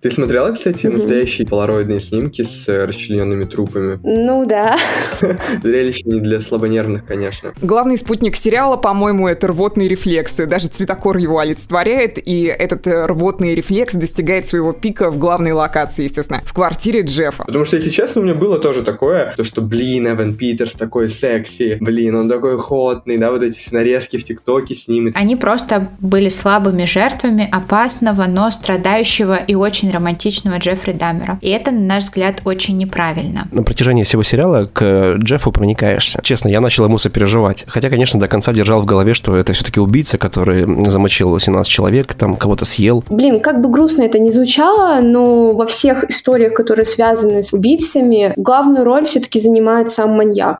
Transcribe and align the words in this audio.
Ты 0.00 0.12
смотрела, 0.12 0.52
кстати, 0.52 0.86
mm-hmm. 0.86 0.92
настоящие 0.92 1.44
полароидные 1.44 1.98
снимки 1.98 2.42
с 2.44 2.68
э, 2.68 2.84
расчлененными 2.84 3.46
трупами? 3.46 3.98
Ну 4.04 4.46
да. 4.46 4.78
Зрелище 5.60 6.02
не 6.04 6.20
для 6.20 6.40
слабонервных, 6.40 7.04
конечно. 7.04 7.52
Главный 7.62 7.98
спутник 7.98 8.36
сериала, 8.36 8.76
по-моему, 8.76 9.26
это 9.26 9.48
рвотные 9.48 9.88
рефлексы. 9.88 10.46
Даже 10.46 10.68
цветокор 10.68 11.16
его 11.16 11.40
олицетворяет, 11.40 12.16
и 12.24 12.44
этот 12.44 12.86
э, 12.86 13.06
рвотный 13.06 13.56
рефлекс 13.56 13.94
достигает 13.94 14.46
своего 14.46 14.72
пика 14.72 15.10
в 15.10 15.18
главной 15.18 15.50
локации, 15.50 16.04
естественно, 16.04 16.42
в 16.44 16.54
квартире 16.54 17.00
Джеффа. 17.00 17.42
Потому 17.46 17.64
что, 17.64 17.74
если 17.74 17.90
честно, 17.90 18.20
у 18.20 18.24
меня 18.24 18.36
было 18.36 18.60
тоже 18.60 18.84
такое, 18.84 19.34
то 19.36 19.42
что, 19.42 19.62
блин, 19.62 20.06
Эван 20.06 20.34
Питерс 20.34 20.74
такой 20.74 21.08
секси, 21.08 21.76
блин, 21.80 22.14
он 22.14 22.28
такой 22.28 22.56
хотный, 22.56 23.18
да, 23.18 23.32
вот 23.32 23.42
эти 23.42 23.74
нарезки 23.74 24.16
в 24.16 24.22
ТикТоке 24.22 24.76
снимет. 24.76 25.16
Они 25.16 25.34
просто 25.34 25.88
были 25.98 26.28
слабыми 26.28 26.84
жертвами 26.84 27.48
опасного, 27.50 28.26
но 28.28 28.48
страдающего 28.52 29.34
и 29.34 29.56
очень 29.56 29.87
очень 29.88 29.92
романтичного 29.92 30.58
Джеффри 30.58 30.92
Даммера. 30.92 31.38
И 31.40 31.50
это, 31.50 31.70
на 31.70 31.80
наш 31.80 32.04
взгляд, 32.04 32.42
очень 32.44 32.76
неправильно. 32.76 33.48
На 33.52 33.62
протяжении 33.62 34.02
всего 34.02 34.22
сериала 34.22 34.64
к 34.64 35.16
Джеффу 35.18 35.52
проникаешься. 35.52 36.20
Честно, 36.22 36.48
я 36.48 36.60
начал 36.60 36.84
ему 36.84 36.98
сопереживать. 36.98 37.64
Хотя, 37.66 37.90
конечно, 37.90 38.20
до 38.20 38.28
конца 38.28 38.52
держал 38.52 38.82
в 38.82 38.84
голове, 38.84 39.14
что 39.14 39.36
это 39.36 39.52
все-таки 39.52 39.80
убийца, 39.80 40.18
который 40.18 40.66
замочил 40.90 41.38
17 41.38 41.70
человек, 41.70 42.14
там 42.14 42.36
кого-то 42.36 42.64
съел. 42.64 43.04
Блин, 43.10 43.40
как 43.40 43.60
бы 43.60 43.70
грустно 43.70 44.02
это 44.02 44.18
не 44.18 44.30
звучало, 44.30 45.00
но 45.00 45.52
во 45.52 45.66
всех 45.66 46.04
историях, 46.04 46.54
которые 46.54 46.86
связаны 46.86 47.42
с 47.42 47.52
убийцами, 47.52 48.32
главную 48.36 48.84
роль 48.84 49.06
все-таки 49.06 49.40
занимает 49.40 49.90
сам 49.90 50.10
маньяк. 50.10 50.58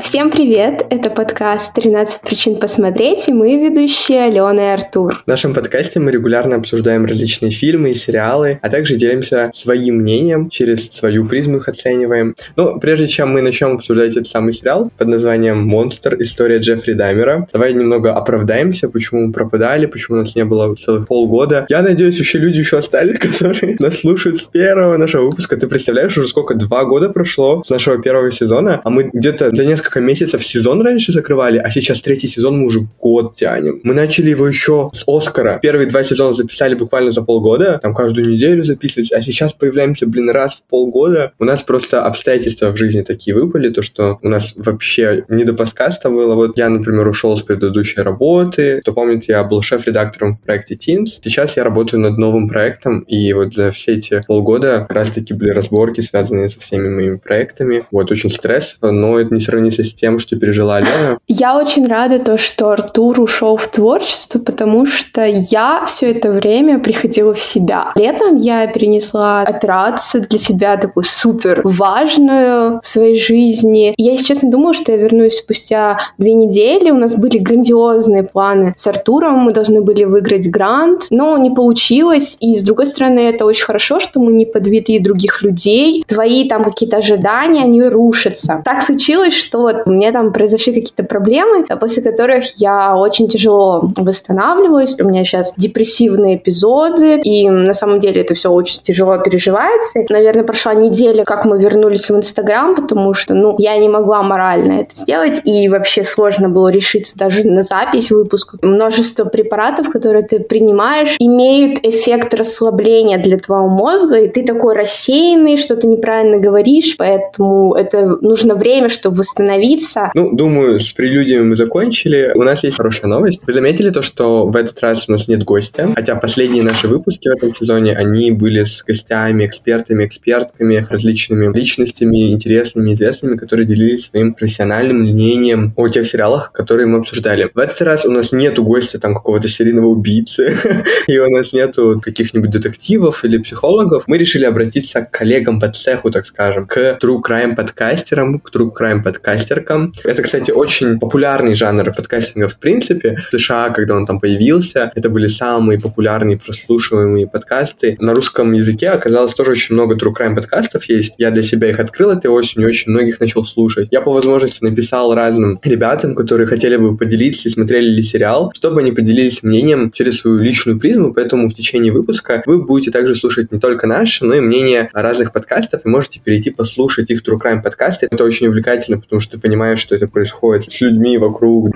Всем 0.00 0.32
привет! 0.32 0.84
Это 0.90 1.08
подкаст 1.08 1.78
«13 1.78 2.22
причин 2.24 2.56
посмотреть» 2.56 3.28
и 3.28 3.32
мы 3.32 3.54
ведущие 3.64 4.24
Алена 4.24 4.70
и 4.70 4.74
Артур. 4.74 5.22
В 5.24 5.28
нашем 5.28 5.54
подкасте 5.54 6.00
мы 6.00 6.10
регулярно 6.10 6.56
обсуждаем 6.56 7.06
различные 7.06 7.52
фильмы 7.52 7.92
и 7.92 7.94
сериалы, 7.94 8.58
а 8.60 8.70
также 8.70 8.96
делимся 8.96 9.52
своим 9.54 9.98
мнением, 9.98 10.50
через 10.50 10.90
свою 10.90 11.28
призму 11.28 11.58
их 11.58 11.68
оцениваем. 11.68 12.34
Но 12.56 12.80
прежде 12.80 13.06
чем 13.06 13.30
мы 13.30 13.40
начнем 13.40 13.76
обсуждать 13.76 14.10
этот 14.10 14.26
самый 14.26 14.52
сериал 14.52 14.90
под 14.98 15.06
названием 15.06 15.64
«Монстр. 15.64 16.20
История 16.20 16.58
Джеффри 16.58 16.94
Даймера», 16.94 17.46
давай 17.52 17.72
немного 17.72 18.14
оправдаемся, 18.14 18.88
почему 18.88 19.28
мы 19.28 19.32
пропадали, 19.32 19.86
почему 19.86 20.16
у 20.16 20.20
нас 20.20 20.34
не 20.34 20.44
было 20.44 20.74
целых 20.74 21.06
полгода. 21.06 21.66
Я 21.68 21.82
надеюсь, 21.82 22.18
вообще 22.18 22.38
люди 22.38 22.58
еще 22.58 22.78
остались, 22.78 23.18
которые 23.20 23.76
нас 23.78 24.00
слушают 24.00 24.38
с 24.38 24.42
первого 24.42 24.96
нашего 24.96 25.26
выпуска. 25.26 25.56
Ты 25.56 25.68
представляешь, 25.68 26.18
уже 26.18 26.26
сколько? 26.26 26.54
Два 26.54 26.84
года 26.84 27.10
прошло 27.10 27.62
с 27.64 27.70
нашего 27.70 28.02
первого 28.02 28.32
сезона, 28.32 28.80
а 28.82 28.90
мы 28.90 29.08
где-то 29.12 29.54
за 29.54 29.64
несколько 29.64 29.83
несколько 29.84 30.00
месяцев 30.00 30.44
сезон 30.44 30.80
раньше 30.80 31.12
закрывали, 31.12 31.58
а 31.58 31.70
сейчас 31.70 32.00
третий 32.00 32.26
сезон 32.26 32.58
мы 32.58 32.66
уже 32.66 32.88
год 32.98 33.36
тянем. 33.36 33.80
Мы 33.82 33.92
начали 33.92 34.30
его 34.30 34.48
еще 34.48 34.88
с 34.94 35.04
Оскара. 35.06 35.58
Первые 35.60 35.86
два 35.86 36.02
сезона 36.02 36.32
записали 36.32 36.74
буквально 36.74 37.10
за 37.10 37.20
полгода, 37.22 37.78
там 37.82 37.94
каждую 37.94 38.30
неделю 38.30 38.64
записывались, 38.64 39.12
а 39.12 39.20
сейчас 39.20 39.52
появляемся, 39.52 40.06
блин, 40.06 40.30
раз 40.30 40.54
в 40.54 40.62
полгода. 40.70 41.32
У 41.38 41.44
нас 41.44 41.62
просто 41.62 42.02
обстоятельства 42.02 42.70
в 42.70 42.76
жизни 42.78 43.02
такие 43.02 43.36
выпали, 43.36 43.68
то, 43.68 43.82
что 43.82 44.18
у 44.22 44.28
нас 44.28 44.54
вообще 44.56 45.24
не 45.28 45.44
до 45.44 45.52
подкаста 45.52 46.08
было. 46.08 46.34
Вот 46.34 46.56
я, 46.56 46.70
например, 46.70 47.06
ушел 47.06 47.36
с 47.36 47.42
предыдущей 47.42 48.00
работы. 48.00 48.80
Кто 48.80 48.94
помнит, 48.94 49.28
я 49.28 49.44
был 49.44 49.60
шеф-редактором 49.60 50.36
в 50.36 50.40
проекте 50.40 50.76
Teens. 50.76 51.20
Сейчас 51.22 51.58
я 51.58 51.64
работаю 51.64 52.00
над 52.00 52.16
новым 52.16 52.48
проектом, 52.48 53.00
и 53.00 53.32
вот 53.34 53.52
за 53.52 53.70
все 53.70 53.94
эти 53.94 54.22
полгода 54.26 54.78
как 54.80 54.92
раз-таки 54.92 55.34
были 55.34 55.50
разборки, 55.50 56.00
связанные 56.00 56.48
со 56.48 56.60
всеми 56.60 56.88
моими 56.88 57.16
проектами. 57.16 57.84
Вот, 57.90 58.10
очень 58.10 58.30
стрессово, 58.30 58.90
но 58.90 59.20
это 59.20 59.34
не 59.34 59.40
сравнится 59.40 59.73
с 59.82 59.94
тем, 59.94 60.18
что 60.18 60.36
пережила 60.36 60.76
Алена? 60.76 61.18
Я 61.26 61.56
очень 61.56 61.86
рада 61.86 62.18
то, 62.18 62.38
что 62.38 62.70
Артур 62.70 63.20
ушел 63.20 63.56
в 63.56 63.66
творчество, 63.68 64.38
потому 64.38 64.86
что 64.86 65.24
я 65.24 65.84
все 65.86 66.10
это 66.10 66.30
время 66.30 66.78
приходила 66.78 67.34
в 67.34 67.42
себя. 67.42 67.92
Летом 67.96 68.36
я 68.36 68.66
перенесла 68.66 69.42
операцию 69.42 70.24
для 70.28 70.38
себя 70.38 70.76
такую 70.76 71.04
супер 71.04 71.62
важную 71.64 72.80
в 72.82 72.86
своей 72.86 73.18
жизни. 73.18 73.94
я, 73.96 74.12
если 74.12 74.26
честно, 74.26 74.50
думала, 74.50 74.74
что 74.74 74.92
я 74.92 74.98
вернусь 74.98 75.38
спустя 75.38 75.98
две 76.18 76.32
недели. 76.34 76.90
У 76.90 76.96
нас 76.96 77.14
были 77.14 77.38
грандиозные 77.38 78.22
планы 78.22 78.74
с 78.76 78.86
Артуром, 78.86 79.38
мы 79.38 79.52
должны 79.52 79.82
были 79.82 80.04
выиграть 80.04 80.50
грант, 80.50 81.06
но 81.10 81.36
не 81.38 81.50
получилось. 81.50 82.36
И, 82.40 82.56
с 82.56 82.62
другой 82.62 82.86
стороны, 82.86 83.20
это 83.20 83.44
очень 83.44 83.64
хорошо, 83.64 84.00
что 84.00 84.20
мы 84.20 84.32
не 84.32 84.46
подвели 84.46 84.98
других 84.98 85.42
людей. 85.42 86.04
Твои 86.06 86.48
там 86.48 86.64
какие-то 86.64 86.98
ожидания, 86.98 87.62
они 87.62 87.82
рушатся. 87.82 88.62
Так 88.64 88.82
случилось, 88.82 89.34
что 89.34 89.63
вот 89.64 89.82
у 89.86 89.90
меня 89.90 90.12
там 90.12 90.32
произошли 90.32 90.74
какие-то 90.74 91.04
проблемы, 91.04 91.64
после 91.80 92.02
которых 92.02 92.44
я 92.56 92.96
очень 92.96 93.28
тяжело 93.28 93.90
восстанавливаюсь. 93.96 94.98
У 95.00 95.04
меня 95.04 95.24
сейчас 95.24 95.54
депрессивные 95.56 96.36
эпизоды, 96.36 97.20
и 97.20 97.48
на 97.48 97.74
самом 97.74 98.00
деле 98.00 98.20
это 98.20 98.34
все 98.34 98.50
очень 98.50 98.80
тяжело 98.82 99.18
переживается. 99.18 100.00
Наверное, 100.08 100.44
прошла 100.44 100.74
неделя, 100.74 101.24
как 101.24 101.44
мы 101.44 101.58
вернулись 101.58 102.10
в 102.10 102.16
Инстаграм, 102.16 102.74
потому 102.74 103.14
что, 103.14 103.34
ну, 103.34 103.56
я 103.58 103.76
не 103.78 103.88
могла 103.88 104.22
морально 104.22 104.80
это 104.80 104.94
сделать, 104.94 105.40
и 105.44 105.68
вообще 105.68 106.04
сложно 106.04 106.48
было 106.48 106.68
решиться 106.68 107.16
даже 107.16 107.46
на 107.48 107.62
запись 107.62 108.10
выпуска. 108.10 108.58
Множество 108.62 109.24
препаратов, 109.24 109.90
которые 109.90 110.24
ты 110.24 110.40
принимаешь, 110.40 111.16
имеют 111.18 111.80
эффект 111.82 112.34
расслабления 112.34 113.18
для 113.18 113.38
твоего 113.38 113.68
мозга, 113.68 114.16
и 114.16 114.28
ты 114.28 114.44
такой 114.44 114.74
рассеянный, 114.74 115.56
что 115.56 115.76
ты 115.76 115.86
неправильно 115.86 116.38
говоришь, 116.38 116.96
поэтому 116.98 117.74
это 117.74 118.18
нужно 118.20 118.54
время, 118.54 118.88
чтобы 118.88 119.16
восстановиться 119.16 119.53
остановиться. 119.54 120.10
Ну, 120.14 120.34
думаю, 120.34 120.78
с 120.78 120.92
прелюдиями 120.92 121.44
мы 121.44 121.56
закончили. 121.56 122.32
У 122.34 122.42
нас 122.42 122.64
есть 122.64 122.76
хорошая 122.76 123.08
новость. 123.08 123.42
Вы 123.46 123.52
заметили 123.52 123.90
то, 123.90 124.02
что 124.02 124.46
в 124.46 124.56
этот 124.56 124.80
раз 124.80 125.08
у 125.08 125.12
нас 125.12 125.28
нет 125.28 125.44
гостя? 125.44 125.92
Хотя 125.94 126.16
последние 126.16 126.62
наши 126.62 126.88
выпуски 126.88 127.28
в 127.28 127.32
этом 127.32 127.54
сезоне, 127.54 127.94
они 127.94 128.30
были 128.30 128.64
с 128.64 128.82
гостями, 128.82 129.46
экспертами, 129.46 130.06
экспертками, 130.06 130.86
различными 130.88 131.54
личностями, 131.54 132.32
интересными, 132.32 132.94
известными, 132.94 133.36
которые 133.36 133.66
делились 133.66 134.06
своим 134.06 134.34
профессиональным 134.34 135.02
мнением 135.02 135.72
о 135.76 135.88
тех 135.88 136.06
сериалах, 136.06 136.52
которые 136.52 136.86
мы 136.86 136.98
обсуждали. 136.98 137.50
В 137.54 137.58
этот 137.58 137.80
раз 137.82 138.04
у 138.04 138.10
нас 138.10 138.32
нету 138.32 138.64
гостя 138.64 138.98
там 138.98 139.14
какого-то 139.14 139.48
серийного 139.48 139.86
убийцы, 139.86 140.56
и 141.06 141.18
у 141.18 141.30
нас 141.30 141.52
нету 141.52 142.00
каких-нибудь 142.02 142.50
детективов 142.50 143.24
или 143.24 143.38
психологов. 143.38 144.04
Мы 144.06 144.18
решили 144.18 144.44
обратиться 144.44 145.02
к 145.02 145.10
коллегам 145.10 145.60
по 145.60 145.68
цеху, 145.68 146.10
так 146.10 146.26
скажем, 146.26 146.66
к 146.66 146.98
true 147.00 147.20
crime 147.26 147.54
подкастерам, 147.54 148.40
к 148.40 148.50
true 148.54 148.70
crime 148.72 149.02
подкастерам, 149.02 149.43
подкастеркам. 149.44 149.92
Это, 150.04 150.22
кстати, 150.22 150.50
очень 150.50 150.98
популярный 150.98 151.54
жанр 151.54 151.92
подкастинга 151.94 152.48
в 152.48 152.58
принципе. 152.58 153.16
В 153.30 153.38
США, 153.38 153.70
когда 153.70 153.96
он 153.96 154.06
там 154.06 154.20
появился, 154.20 154.90
это 154.94 155.08
были 155.10 155.26
самые 155.26 155.80
популярные 155.80 156.38
прослушиваемые 156.38 157.26
подкасты. 157.26 157.96
На 158.00 158.14
русском 158.14 158.52
языке 158.52 158.90
оказалось 158.90 159.34
тоже 159.34 159.52
очень 159.52 159.74
много 159.74 159.96
true 159.96 160.12
crime 160.18 160.34
подкастов 160.34 160.84
есть. 160.84 161.14
Я 161.18 161.30
для 161.30 161.42
себя 161.42 161.70
их 161.70 161.78
открыл 161.78 162.10
этой 162.10 162.28
осенью, 162.28 162.68
очень 162.68 162.92
многих 162.92 163.20
начал 163.20 163.44
слушать. 163.44 163.88
Я 163.90 164.00
по 164.00 164.12
возможности 164.12 164.64
написал 164.64 165.14
разным 165.14 165.60
ребятам, 165.62 166.14
которые 166.14 166.46
хотели 166.46 166.76
бы 166.76 166.96
поделиться 166.96 167.50
смотрели 167.50 167.88
ли 167.88 168.02
сериал, 168.02 168.52
чтобы 168.54 168.80
они 168.80 168.92
поделились 168.92 169.42
мнением 169.42 169.90
через 169.92 170.20
свою 170.20 170.38
личную 170.38 170.78
призму, 170.78 171.12
поэтому 171.12 171.48
в 171.48 171.54
течение 171.54 171.92
выпуска 171.92 172.42
вы 172.46 172.62
будете 172.62 172.90
также 172.90 173.14
слушать 173.14 173.52
не 173.52 173.60
только 173.60 173.86
наши, 173.86 174.24
но 174.24 174.34
и 174.34 174.40
мнение 174.40 174.88
разных 174.92 175.32
подкастов, 175.32 175.84
и 175.84 175.88
можете 175.88 176.20
перейти 176.20 176.50
послушать 176.50 177.10
их 177.10 177.22
True 177.22 177.38
Crime 177.40 177.62
подкасты. 177.62 178.08
Это 178.10 178.24
очень 178.24 178.46
увлекательно, 178.46 179.00
потому 179.00 179.20
что 179.20 179.33
понимаешь, 179.38 179.78
что 179.78 179.94
это 179.94 180.08
происходит 180.08 180.64
с 180.64 180.80
людьми 180.80 181.18
вокруг. 181.18 181.70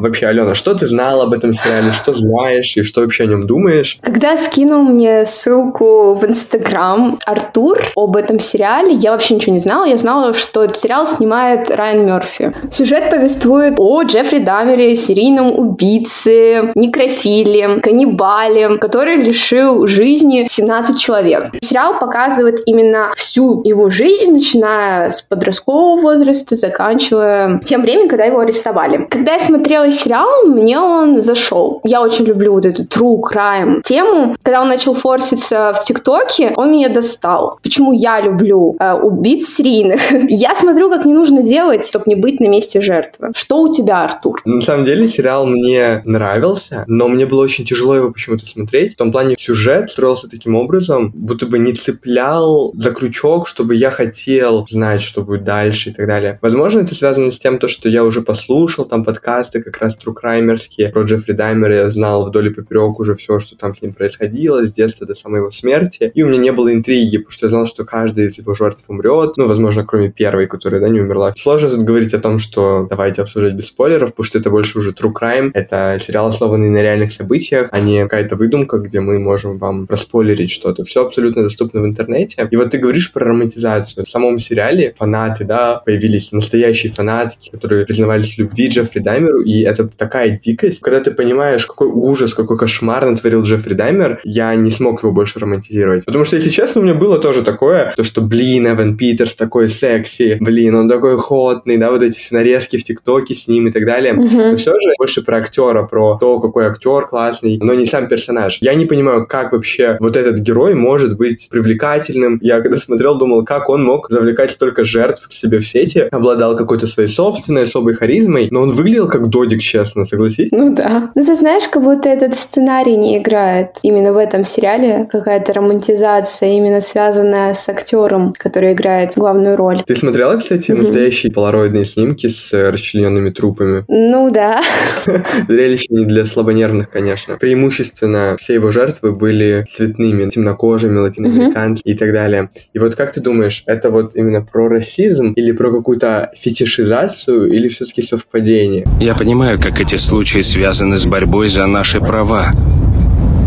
Вообще, 0.00 0.28
Алена, 0.28 0.54
что 0.54 0.74
ты 0.74 0.86
знала 0.86 1.24
об 1.24 1.34
этом 1.34 1.52
сериале, 1.52 1.92
что 1.92 2.14
знаешь 2.14 2.74
и 2.78 2.82
что 2.82 3.02
вообще 3.02 3.24
о 3.24 3.26
нем 3.26 3.46
думаешь? 3.46 3.98
Когда 4.00 4.38
скинул 4.38 4.82
мне 4.82 5.26
ссылку 5.26 6.14
в 6.14 6.24
Инстаграм 6.24 7.18
Артур 7.26 7.78
об 7.96 8.16
этом 8.16 8.40
сериале, 8.40 8.94
я 8.94 9.10
вообще 9.10 9.34
ничего 9.34 9.52
не 9.52 9.60
знала. 9.60 9.84
Я 9.84 9.98
знала, 9.98 10.32
что 10.32 10.64
этот 10.64 10.78
сериал 10.78 11.06
снимает 11.06 11.70
Райан 11.70 12.06
Мерфи. 12.06 12.54
Сюжет 12.72 13.10
повествует 13.10 13.74
о 13.76 14.02
Джеффри 14.02 14.38
Дамере, 14.38 14.96
серийном 14.96 15.52
убийце, 15.58 16.72
некрофиле, 16.74 17.80
каннибале, 17.80 18.78
который 18.78 19.16
лишил 19.16 19.86
жизни 19.86 20.46
17 20.48 20.98
человек. 20.98 21.50
Сериал 21.60 21.98
показывает 21.98 22.62
именно 22.64 23.12
всю 23.16 23.62
его 23.64 23.90
жизнь, 23.90 24.32
начиная 24.32 25.10
с 25.10 25.20
подросткового 25.20 26.00
возраста, 26.00 26.54
заканчивая 26.54 27.60
тем 27.62 27.82
временем, 27.82 28.08
когда 28.08 28.24
его 28.24 28.40
арестовали. 28.40 29.06
Когда 29.10 29.34
я 29.34 29.40
смотрела 29.40 29.89
сериал, 29.92 30.46
мне 30.46 30.78
он 30.78 31.22
зашел. 31.22 31.80
Я 31.84 32.02
очень 32.02 32.24
люблю 32.24 32.52
вот 32.52 32.66
эту 32.66 32.84
true 32.84 33.20
crime 33.20 33.82
тему. 33.82 34.36
Когда 34.42 34.62
он 34.62 34.68
начал 34.68 34.94
форситься 34.94 35.72
в 35.74 35.84
ТикТоке, 35.84 36.52
он 36.56 36.72
меня 36.72 36.88
достал. 36.88 37.58
Почему 37.62 37.92
я 37.92 38.20
люблю 38.20 38.76
э, 38.78 38.94
убийц 38.94 39.48
серийных? 39.48 40.00
я 40.28 40.54
смотрю, 40.54 40.90
как 40.90 41.04
не 41.04 41.14
нужно 41.14 41.42
делать, 41.42 41.86
чтобы 41.86 42.04
не 42.06 42.14
быть 42.14 42.40
на 42.40 42.46
месте 42.46 42.80
жертвы. 42.80 43.32
Что 43.34 43.62
у 43.62 43.72
тебя, 43.72 44.04
Артур? 44.04 44.40
На 44.44 44.60
самом 44.60 44.84
деле 44.84 45.08
сериал 45.08 45.46
мне 45.46 46.02
нравился, 46.04 46.84
но 46.86 47.08
мне 47.08 47.26
было 47.26 47.42
очень 47.42 47.64
тяжело 47.64 47.94
его 47.94 48.10
почему-то 48.10 48.46
смотреть. 48.46 48.94
В 48.94 48.96
том 48.96 49.12
плане 49.12 49.36
сюжет 49.38 49.90
строился 49.90 50.28
таким 50.28 50.56
образом, 50.56 51.12
будто 51.14 51.46
бы 51.46 51.58
не 51.58 51.72
цеплял 51.72 52.72
за 52.74 52.92
крючок, 52.92 53.48
чтобы 53.48 53.74
я 53.74 53.90
хотел 53.90 54.66
знать, 54.68 55.02
что 55.02 55.22
будет 55.22 55.44
дальше 55.44 55.90
и 55.90 55.92
так 55.92 56.06
далее. 56.06 56.38
Возможно, 56.42 56.80
это 56.80 56.94
связано 56.94 57.30
с 57.30 57.38
тем, 57.38 57.58
то, 57.58 57.68
что 57.68 57.88
я 57.88 58.04
уже 58.04 58.22
послушал 58.22 58.84
там 58.84 59.04
подкасты 59.04 59.62
как 59.62 59.79
раз 59.80 59.96
трукраймерские. 59.96 60.90
Про 60.90 61.02
Джеффри 61.02 61.32
Даймера 61.32 61.74
я 61.74 61.90
знал 61.90 62.26
вдоль 62.26 62.48
и 62.48 62.50
поперек 62.50 62.98
уже 62.98 63.14
все, 63.14 63.38
что 63.40 63.56
там 63.56 63.74
с 63.74 63.82
ним 63.82 63.92
происходило, 63.92 64.64
с 64.64 64.72
детства 64.72 65.06
до 65.06 65.14
самой 65.14 65.38
его 65.38 65.50
смерти. 65.50 66.10
И 66.14 66.22
у 66.22 66.28
меня 66.28 66.38
не 66.38 66.52
было 66.52 66.72
интриги, 66.72 67.18
потому 67.18 67.30
что 67.30 67.46
я 67.46 67.50
знал, 67.50 67.66
что 67.66 67.84
каждый 67.84 68.26
из 68.26 68.38
его 68.38 68.54
жертв 68.54 68.84
умрет. 68.88 69.36
Ну, 69.36 69.46
возможно, 69.48 69.84
кроме 69.84 70.10
первой, 70.10 70.46
которая, 70.46 70.80
да, 70.80 70.88
не 70.88 71.00
умерла. 71.00 71.32
Сложно 71.36 71.70
тут 71.70 71.82
говорить 71.82 72.14
о 72.14 72.18
том, 72.18 72.38
что 72.38 72.86
давайте 72.88 73.22
обсуждать 73.22 73.54
без 73.54 73.66
спойлеров, 73.66 74.10
потому 74.10 74.24
что 74.24 74.38
это 74.38 74.50
больше 74.50 74.78
уже 74.78 74.90
true 74.90 75.12
crime. 75.12 75.50
Это 75.54 75.98
сериал, 76.00 76.26
основанный 76.26 76.70
на 76.70 76.82
реальных 76.82 77.12
событиях, 77.12 77.68
а 77.72 77.80
не 77.80 78.02
какая-то 78.02 78.36
выдумка, 78.36 78.78
где 78.78 79.00
мы 79.00 79.18
можем 79.18 79.58
вам 79.58 79.86
проспойлерить 79.86 80.50
что-то. 80.50 80.84
Все 80.84 81.06
абсолютно 81.06 81.42
доступно 81.42 81.80
в 81.80 81.86
интернете. 81.86 82.48
И 82.50 82.56
вот 82.56 82.70
ты 82.70 82.78
говоришь 82.78 83.12
про 83.12 83.26
романтизацию. 83.26 84.04
В 84.04 84.08
самом 84.08 84.38
сериале 84.38 84.94
фанаты, 84.96 85.44
да, 85.44 85.76
появились 85.76 86.32
настоящие 86.32 86.92
фанатки, 86.92 87.50
которые 87.50 87.86
признавались 87.86 88.34
в 88.34 88.38
любви 88.38 88.68
Джеффри 88.68 89.00
Даймеру, 89.00 89.42
и 89.42 89.64
это 89.70 89.88
такая 89.88 90.38
дикость. 90.38 90.80
Когда 90.80 91.00
ты 91.00 91.10
понимаешь, 91.10 91.66
какой 91.66 91.88
ужас, 91.88 92.34
какой 92.34 92.58
кошмар 92.58 93.06
натворил 93.06 93.42
Джеффри 93.42 93.74
Даймер, 93.74 94.20
я 94.24 94.54
не 94.54 94.70
смог 94.70 95.02
его 95.02 95.12
больше 95.12 95.38
романтизировать. 95.38 96.04
Потому 96.04 96.24
что, 96.24 96.36
если 96.36 96.50
честно, 96.50 96.80
у 96.80 96.84
меня 96.84 96.94
было 96.94 97.18
тоже 97.18 97.42
такое, 97.42 97.92
то, 97.96 98.04
что, 98.04 98.20
блин, 98.20 98.66
Эван 98.66 98.96
Питерс 98.96 99.34
такой 99.34 99.68
секси, 99.68 100.38
блин, 100.40 100.74
он 100.74 100.88
такой 100.88 101.16
ходный, 101.18 101.76
да, 101.76 101.90
вот 101.90 102.02
эти 102.02 102.18
все 102.18 102.34
нарезки 102.34 102.76
в 102.76 102.84
ТикТоке 102.84 103.34
с 103.34 103.48
ним 103.48 103.68
и 103.68 103.70
так 103.70 103.84
далее. 103.84 104.14
Мгм. 104.14 104.50
Но 104.50 104.56
все 104.56 104.72
же 104.72 104.92
больше 104.98 105.22
про 105.22 105.38
актера, 105.38 105.84
про 105.86 106.16
то, 106.18 106.40
какой 106.40 106.66
актер 106.66 107.06
классный, 107.06 107.58
но 107.60 107.74
не 107.74 107.86
сам 107.86 108.08
персонаж. 108.08 108.58
Я 108.60 108.74
не 108.74 108.86
понимаю, 108.86 109.26
как 109.26 109.52
вообще 109.52 109.96
вот 110.00 110.16
этот 110.16 110.38
герой 110.38 110.74
может 110.74 111.16
быть 111.16 111.48
привлекательным. 111.50 112.38
Я 112.42 112.60
когда 112.60 112.78
смотрел, 112.78 113.18
думал, 113.18 113.44
как 113.44 113.68
он 113.68 113.84
мог 113.84 114.10
завлекать 114.10 114.50
столько 114.50 114.84
жертв 114.84 115.28
к 115.28 115.32
себе 115.32 115.58
в 115.58 115.66
сети, 115.66 116.08
обладал 116.10 116.56
какой-то 116.56 116.86
своей 116.86 117.08
собственной 117.08 117.64
особой 117.64 117.94
харизмой, 117.94 118.48
но 118.50 118.62
он 118.62 118.70
выглядел 118.70 119.08
как 119.08 119.28
Додик, 119.28 119.59
честно, 119.60 120.04
согласись? 120.04 120.48
Ну 120.52 120.74
да. 120.74 121.10
Ну 121.14 121.24
ты 121.24 121.36
знаешь, 121.36 121.68
как 121.68 121.82
будто 121.82 122.08
этот 122.08 122.36
сценарий 122.36 122.96
не 122.96 123.18
играет. 123.18 123.70
Именно 123.82 124.12
в 124.12 124.16
этом 124.16 124.44
сериале 124.44 125.06
какая-то 125.10 125.52
романтизация, 125.52 126.50
именно 126.50 126.80
связанная 126.80 127.54
с 127.54 127.68
актером, 127.68 128.34
который 128.36 128.72
играет 128.72 129.12
главную 129.16 129.56
роль. 129.56 129.82
Ты 129.86 129.94
смотрела, 129.96 130.36
кстати, 130.36 130.70
Мгм. 130.72 130.80
настоящие 130.82 131.32
полароидные 131.32 131.84
снимки 131.84 132.28
с 132.28 132.52
э, 132.52 132.70
расчлененными 132.70 133.30
трупами? 133.30 133.84
Ну 134.12 134.30
да. 134.30 134.60
Зрелище 135.48 135.86
не 135.90 136.04
для 136.04 136.24
слабонервных, 136.24 136.90
конечно. 136.90 137.36
Преимущественно 137.38 138.36
все 138.38 138.54
его 138.54 138.70
жертвы 138.70 139.12
были 139.12 139.64
цветными, 139.68 140.28
темнокожими, 140.28 140.98
латиноамериканцами 140.98 141.92
и 141.92 141.96
так 141.96 142.12
далее. 142.12 142.50
И 142.72 142.78
вот 142.78 142.94
как 142.94 143.12
ты 143.12 143.20
думаешь, 143.20 143.62
это 143.66 143.90
вот 143.90 144.14
именно 144.16 144.42
про 144.42 144.68
расизм 144.68 145.32
или 145.32 145.52
про 145.52 145.70
какую-то 145.70 146.30
фетишизацию 146.36 147.50
или 147.52 147.68
все-таки 147.68 148.02
совпадение? 148.02 148.86
Я 149.00 149.14
понимаю, 149.14 149.49
как 149.56 149.80
эти 149.80 149.96
случаи 149.96 150.40
связаны 150.40 150.98
с 150.98 151.06
борьбой 151.06 151.48
за 151.48 151.66
наши 151.66 152.00
права. 152.00 152.52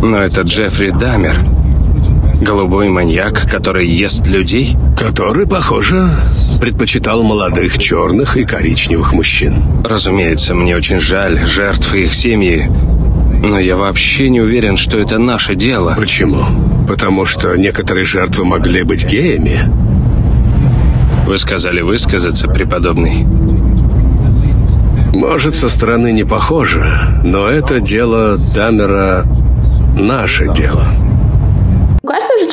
Но 0.01 0.17
это 0.17 0.41
Джеффри 0.41 0.89
Дамер. 0.89 1.38
Голубой 2.41 2.89
маньяк, 2.89 3.50
который 3.50 3.88
ест 3.88 4.27
людей? 4.29 4.75
Который, 5.00 5.47
похоже, 5.47 6.15
предпочитал 6.59 7.23
молодых 7.23 7.77
черных 7.77 8.35
и 8.35 8.44
коричневых 8.44 9.13
мужчин. 9.13 9.63
Разумеется, 9.85 10.53
мне 10.55 10.75
очень 10.75 11.00
жаль 11.00 11.39
жертв 11.47 11.94
и 11.94 12.03
их 12.03 12.13
семьи. 12.13 12.69
Но 13.44 13.59
я 13.59 13.77
вообще 13.77 14.29
не 14.29 14.41
уверен, 14.41 14.77
что 14.77 14.97
это 14.97 15.19
наше 15.19 15.55
дело. 15.55 15.95
Почему? 15.97 16.45
Потому 16.88 17.25
что 17.25 17.55
некоторые 17.55 18.05
жертвы 18.05 18.45
могли 18.45 18.83
быть 18.83 19.05
геями. 19.05 19.71
Вы 21.25 21.38
сказали 21.38 21.81
высказаться, 21.81 22.47
преподобный. 22.47 23.25
Может, 25.13 25.56
со 25.56 25.69
стороны 25.69 26.12
не 26.12 26.24
похоже, 26.24 26.83
но 27.24 27.48
это 27.48 27.80
дело 27.80 28.36
Дамера 28.56 29.25
наше 29.98 30.51
дело. 30.54 30.88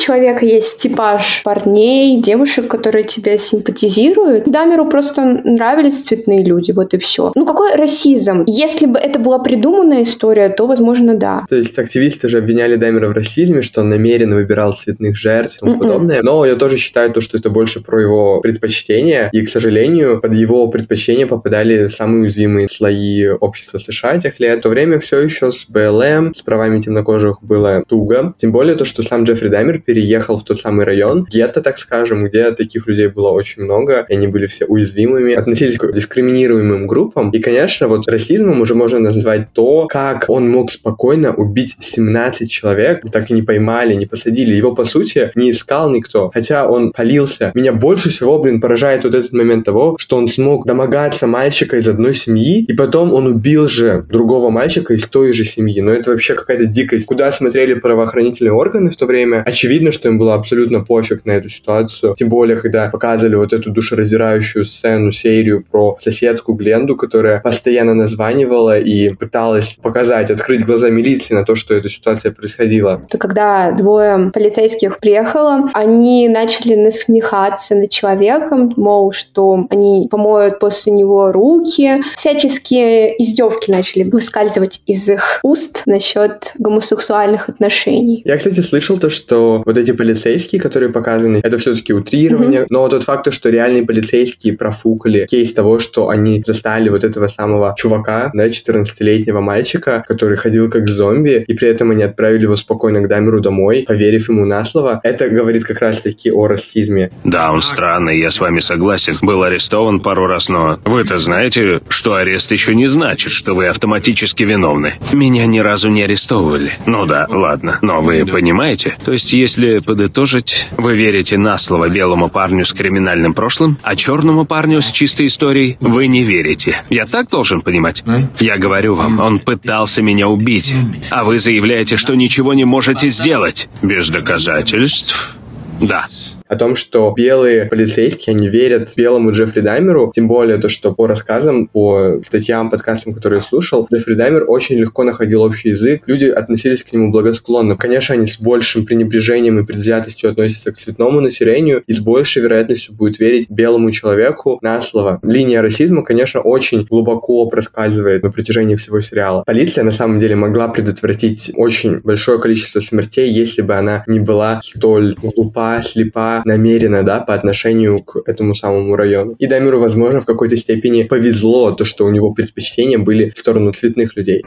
Человека 0.01 0.47
есть 0.47 0.79
типаж 0.79 1.43
парней, 1.43 2.19
девушек, 2.19 2.67
которые 2.67 3.03
тебя 3.03 3.37
симпатизируют. 3.37 4.45
Дамеру 4.45 4.89
просто 4.89 5.23
нравились 5.43 6.01
цветные 6.01 6.43
люди, 6.43 6.71
вот 6.71 6.95
и 6.95 6.97
все. 6.97 7.31
Ну 7.35 7.45
какой 7.45 7.75
расизм? 7.75 8.43
Если 8.47 8.87
бы 8.87 8.97
это 8.97 9.19
была 9.19 9.37
придуманная 9.37 10.01
история, 10.01 10.49
то, 10.49 10.65
возможно, 10.65 11.13
да. 11.13 11.45
То 11.47 11.55
есть 11.55 11.77
активисты 11.77 12.29
же 12.29 12.39
обвиняли 12.39 12.77
Даймера 12.77 13.09
в 13.09 13.13
расизме, 13.13 13.61
что 13.61 13.81
он 13.81 13.89
намеренно 13.89 14.37
выбирал 14.37 14.73
цветных 14.73 15.15
жертв 15.15 15.57
и 15.57 15.59
тому 15.59 15.77
подобное. 15.77 16.21
Но 16.23 16.45
я 16.47 16.55
тоже 16.55 16.77
считаю 16.77 17.11
то, 17.11 17.21
что 17.21 17.37
это 17.37 17.51
больше 17.51 17.83
про 17.83 18.01
его 18.01 18.41
предпочтения. 18.41 19.29
И, 19.31 19.43
к 19.43 19.49
сожалению, 19.49 20.19
под 20.19 20.33
его 20.33 20.67
предпочтения 20.69 21.27
попадали 21.27 21.85
самые 21.85 22.23
уязвимые 22.23 22.67
слои 22.69 23.27
общества 23.27 23.77
США 23.77 24.17
тех 24.17 24.39
лет. 24.39 24.57
В 24.57 24.63
то 24.63 24.69
время 24.69 24.97
все 24.97 25.19
еще 25.19 25.51
с 25.51 25.67
БЛМ, 25.69 26.33
с 26.33 26.41
правами 26.41 26.81
темнокожих 26.81 27.43
было 27.43 27.83
туго. 27.87 28.33
Тем 28.35 28.51
более 28.51 28.73
то, 28.73 28.83
что 28.83 29.03
сам 29.03 29.25
Джеффри 29.25 29.49
Даймер 29.49 29.79
переехал 29.91 30.37
в 30.37 30.45
тот 30.45 30.57
самый 30.57 30.85
район, 30.85 31.27
гетто, 31.29 31.59
так 31.59 31.77
скажем, 31.77 32.23
где 32.23 32.51
таких 32.51 32.87
людей 32.87 33.07
было 33.07 33.31
очень 33.31 33.63
много, 33.63 34.05
и 34.07 34.13
они 34.13 34.27
были 34.27 34.45
все 34.45 34.63
уязвимыми, 34.63 35.33
относились 35.33 35.77
к 35.77 35.91
дискриминируемым 35.91 36.87
группам. 36.87 37.29
И, 37.31 37.39
конечно, 37.39 37.89
вот 37.89 38.07
расизмом 38.07 38.61
уже 38.61 38.73
можно 38.73 38.99
назвать 38.99 39.51
то, 39.51 39.87
как 39.87 40.29
он 40.29 40.49
мог 40.49 40.71
спокойно 40.71 41.33
убить 41.33 41.75
17 41.81 42.49
человек, 42.49 43.01
так 43.11 43.29
и 43.29 43.33
не 43.33 43.41
поймали, 43.41 43.93
не 43.95 44.05
посадили. 44.05 44.55
Его, 44.55 44.73
по 44.73 44.85
сути, 44.85 45.31
не 45.35 45.51
искал 45.51 45.89
никто, 45.89 46.31
хотя 46.33 46.69
он 46.69 46.93
полился. 46.93 47.51
Меня 47.53 47.73
больше 47.73 48.09
всего, 48.09 48.39
блин, 48.39 48.61
поражает 48.61 49.03
вот 49.03 49.13
этот 49.13 49.33
момент 49.33 49.65
того, 49.65 49.97
что 49.99 50.15
он 50.15 50.29
смог 50.29 50.65
домогаться 50.65 51.27
мальчика 51.27 51.75
из 51.75 51.89
одной 51.89 52.13
семьи, 52.13 52.63
и 52.63 52.73
потом 52.73 53.13
он 53.13 53.27
убил 53.27 53.67
же 53.67 54.05
другого 54.09 54.49
мальчика 54.51 54.93
из 54.93 55.05
той 55.07 55.33
же 55.33 55.43
семьи. 55.43 55.81
Но 55.81 55.91
это 55.91 56.11
вообще 56.11 56.33
какая-то 56.33 56.65
дикость. 56.65 57.07
Куда 57.07 57.29
смотрели 57.33 57.73
правоохранительные 57.73 58.53
органы 58.53 58.89
в 58.89 58.95
то 58.95 59.05
время? 59.05 59.43
Очевидно, 59.45 59.70
что 59.91 60.09
им 60.09 60.17
было 60.17 60.35
абсолютно 60.35 60.81
пофиг 60.81 61.25
на 61.25 61.31
эту 61.31 61.49
ситуацию. 61.49 62.13
Тем 62.15 62.29
более, 62.29 62.57
когда 62.57 62.89
показывали 62.89 63.35
вот 63.35 63.53
эту 63.53 63.71
душераздирающую 63.71 64.65
сцену, 64.65 65.11
серию 65.11 65.65
про 65.69 65.97
соседку 65.99 66.53
Гленду, 66.53 66.95
которая 66.95 67.39
постоянно 67.39 67.93
названивала 67.93 68.79
и 68.79 69.09
пыталась 69.09 69.77
показать, 69.81 70.29
открыть 70.29 70.65
глаза 70.65 70.89
милиции 70.89 71.33
на 71.33 71.43
то, 71.43 71.55
что 71.55 71.73
эта 71.73 71.89
ситуация 71.89 72.31
происходила. 72.31 73.01
То 73.09 73.17
когда 73.17 73.71
двое 73.71 74.31
полицейских 74.33 74.99
приехало, 74.99 75.69
они 75.73 76.27
начали 76.27 76.75
насмехаться 76.75 77.75
над 77.75 77.89
человеком, 77.89 78.73
мол, 78.75 79.11
что 79.11 79.67
они 79.69 80.07
помоют 80.11 80.59
после 80.59 80.91
него 80.91 81.31
руки. 81.31 82.01
Всяческие 82.17 83.21
издевки 83.21 83.71
начали 83.71 84.03
выскальзывать 84.03 84.81
из 84.85 85.09
их 85.09 85.39
уст 85.43 85.83
насчет 85.85 86.53
гомосексуальных 86.57 87.49
отношений. 87.49 88.21
Я, 88.25 88.37
кстати, 88.37 88.59
слышал 88.59 88.97
то, 88.97 89.09
что 89.09 89.60
вот 89.65 89.77
эти 89.77 89.91
полицейские, 89.91 90.61
которые 90.61 90.91
показаны, 90.91 91.39
это 91.43 91.57
все-таки 91.57 91.93
утрирование, 91.93 92.65
но 92.69 92.87
тот 92.89 93.03
факт, 93.03 93.25
то, 93.25 93.31
что 93.31 93.49
реальные 93.49 93.83
полицейские 93.83 94.53
профукали 94.53 95.25
кейс 95.29 95.53
того, 95.53 95.79
что 95.79 96.09
они 96.09 96.41
застали 96.45 96.89
вот 96.89 97.03
этого 97.03 97.27
самого 97.27 97.73
чувака, 97.77 98.31
да, 98.33 98.47
14-летнего 98.47 99.41
мальчика, 99.41 100.03
который 100.07 100.37
ходил 100.37 100.69
как 100.69 100.87
зомби, 100.87 101.43
и 101.47 101.53
при 101.53 101.69
этом 101.69 101.91
они 101.91 102.03
отправили 102.03 102.43
его 102.43 102.55
спокойно 102.55 103.01
к 103.01 103.07
Дамеру 103.07 103.41
домой, 103.41 103.85
поверив 103.87 104.29
ему 104.29 104.45
на 104.45 104.63
слово, 104.63 104.99
это 105.03 105.29
говорит 105.29 105.63
как 105.63 105.79
раз-таки 105.79 106.31
о 106.31 106.47
расизме. 106.47 107.11
Да, 107.23 107.51
он 107.51 107.61
странный, 107.61 108.19
я 108.19 108.31
с 108.31 108.39
вами 108.39 108.59
согласен. 108.59 109.17
Был 109.21 109.43
арестован 109.43 109.99
пару 109.99 110.27
раз, 110.27 110.49
но 110.49 110.79
вы-то 110.85 111.19
знаете, 111.19 111.81
что 111.89 112.15
арест 112.15 112.51
еще 112.51 112.75
не 112.75 112.87
значит, 112.87 113.31
что 113.31 113.53
вы 113.53 113.67
автоматически 113.67 114.43
виновны. 114.43 114.93
Меня 115.11 115.45
ни 115.45 115.59
разу 115.59 115.89
не 115.89 116.03
арестовывали. 116.03 116.71
Ну 116.85 117.05
да, 117.05 117.27
ладно. 117.29 117.79
Но 117.81 118.01
вы 118.01 118.25
понимаете? 118.25 118.95
То 119.03 119.11
есть, 119.11 119.33
если 119.33 119.50
подытожить, 119.81 120.69
вы 120.77 120.95
верите 120.95 121.37
на 121.37 121.57
слово 121.57 121.89
белому 121.89 122.29
парню 122.29 122.65
с 122.65 122.73
криминальным 122.73 123.33
прошлым, 123.33 123.77
а 123.81 123.95
черному 123.95 124.45
парню 124.45 124.81
с 124.81 124.91
чистой 124.91 125.27
историей 125.27 125.77
вы 125.79 126.07
не 126.07 126.23
верите. 126.23 126.75
Я 126.89 127.05
так 127.05 127.29
должен 127.29 127.61
понимать? 127.61 128.03
Я 128.39 128.57
говорю 128.57 128.95
вам, 128.95 129.19
он 129.19 129.39
пытался 129.39 130.01
меня 130.01 130.27
убить, 130.27 130.75
а 131.09 131.23
вы 131.23 131.39
заявляете, 131.39 131.97
что 131.97 132.15
ничего 132.15 132.53
не 132.53 132.65
можете 132.65 133.09
сделать. 133.09 133.69
Без 133.81 134.09
доказательств? 134.09 135.37
Да. 135.81 136.07
О 136.51 136.57
том, 136.57 136.75
что 136.75 137.13
белые 137.15 137.65
полицейские, 137.65 138.35
они 138.35 138.49
верят 138.49 138.93
белому 138.97 139.31
Джеффри 139.31 139.61
Даймеру, 139.61 140.11
тем 140.13 140.27
более 140.27 140.57
то, 140.57 140.67
что 140.67 140.93
по 140.93 141.07
рассказам, 141.07 141.67
по 141.67 142.21
статьям, 142.25 142.69
подкастам, 142.69 143.13
которые 143.13 143.37
я 143.37 143.41
слушал, 143.41 143.87
Джеффри 143.91 144.15
Даймер 144.15 144.43
очень 144.49 144.75
легко 144.75 145.05
находил 145.05 145.43
общий 145.43 145.69
язык, 145.69 146.03
люди 146.07 146.25
относились 146.25 146.83
к 146.83 146.91
нему 146.91 147.09
благосклонно. 147.09 147.77
Конечно, 147.77 148.15
они 148.15 148.27
с 148.27 148.37
большим 148.37 148.85
пренебрежением 148.85 149.59
и 149.59 149.65
предвзятостью 149.65 150.29
относятся 150.29 150.73
к 150.73 150.75
цветному 150.75 151.21
населению 151.21 151.83
и 151.87 151.93
с 151.93 152.01
большей 152.01 152.41
вероятностью 152.41 152.95
будут 152.95 153.19
верить 153.19 153.49
белому 153.49 153.89
человеку 153.91 154.59
на 154.61 154.81
слово. 154.81 155.19
Линия 155.23 155.61
расизма, 155.61 156.03
конечно, 156.03 156.41
очень 156.41 156.83
глубоко 156.83 157.45
проскальзывает 157.45 158.23
на 158.23 158.31
протяжении 158.31 158.75
всего 158.75 158.99
сериала. 158.99 159.43
Полиция, 159.45 159.85
на 159.85 159.93
самом 159.93 160.19
деле, 160.19 160.35
могла 160.35 160.67
предотвратить 160.67 161.51
очень 161.55 162.01
большое 162.01 162.41
количество 162.41 162.81
смертей, 162.81 163.31
если 163.31 163.61
бы 163.61 163.75
она 163.75 164.03
не 164.05 164.19
была 164.19 164.59
столь 164.61 165.15
глупа, 165.15 165.81
слепа 165.81 166.40
была 166.43 166.55
намерена, 166.55 167.03
да, 167.03 167.19
по 167.19 167.33
отношению 167.33 168.03
к 168.03 168.21
этому 168.25 168.53
самому 168.53 168.95
району. 168.95 169.35
И 169.39 169.47
Дамиру, 169.47 169.79
возможно, 169.79 170.19
в 170.19 170.25
какой-то 170.25 170.57
степени 170.57 171.03
повезло 171.03 171.71
то, 171.71 171.85
что 171.85 172.05
у 172.05 172.09
него 172.09 172.33
предпочтения 172.33 172.97
были 172.97 173.29
в 173.29 173.37
сторону 173.37 173.71
цветных 173.71 174.15
людей. 174.15 174.43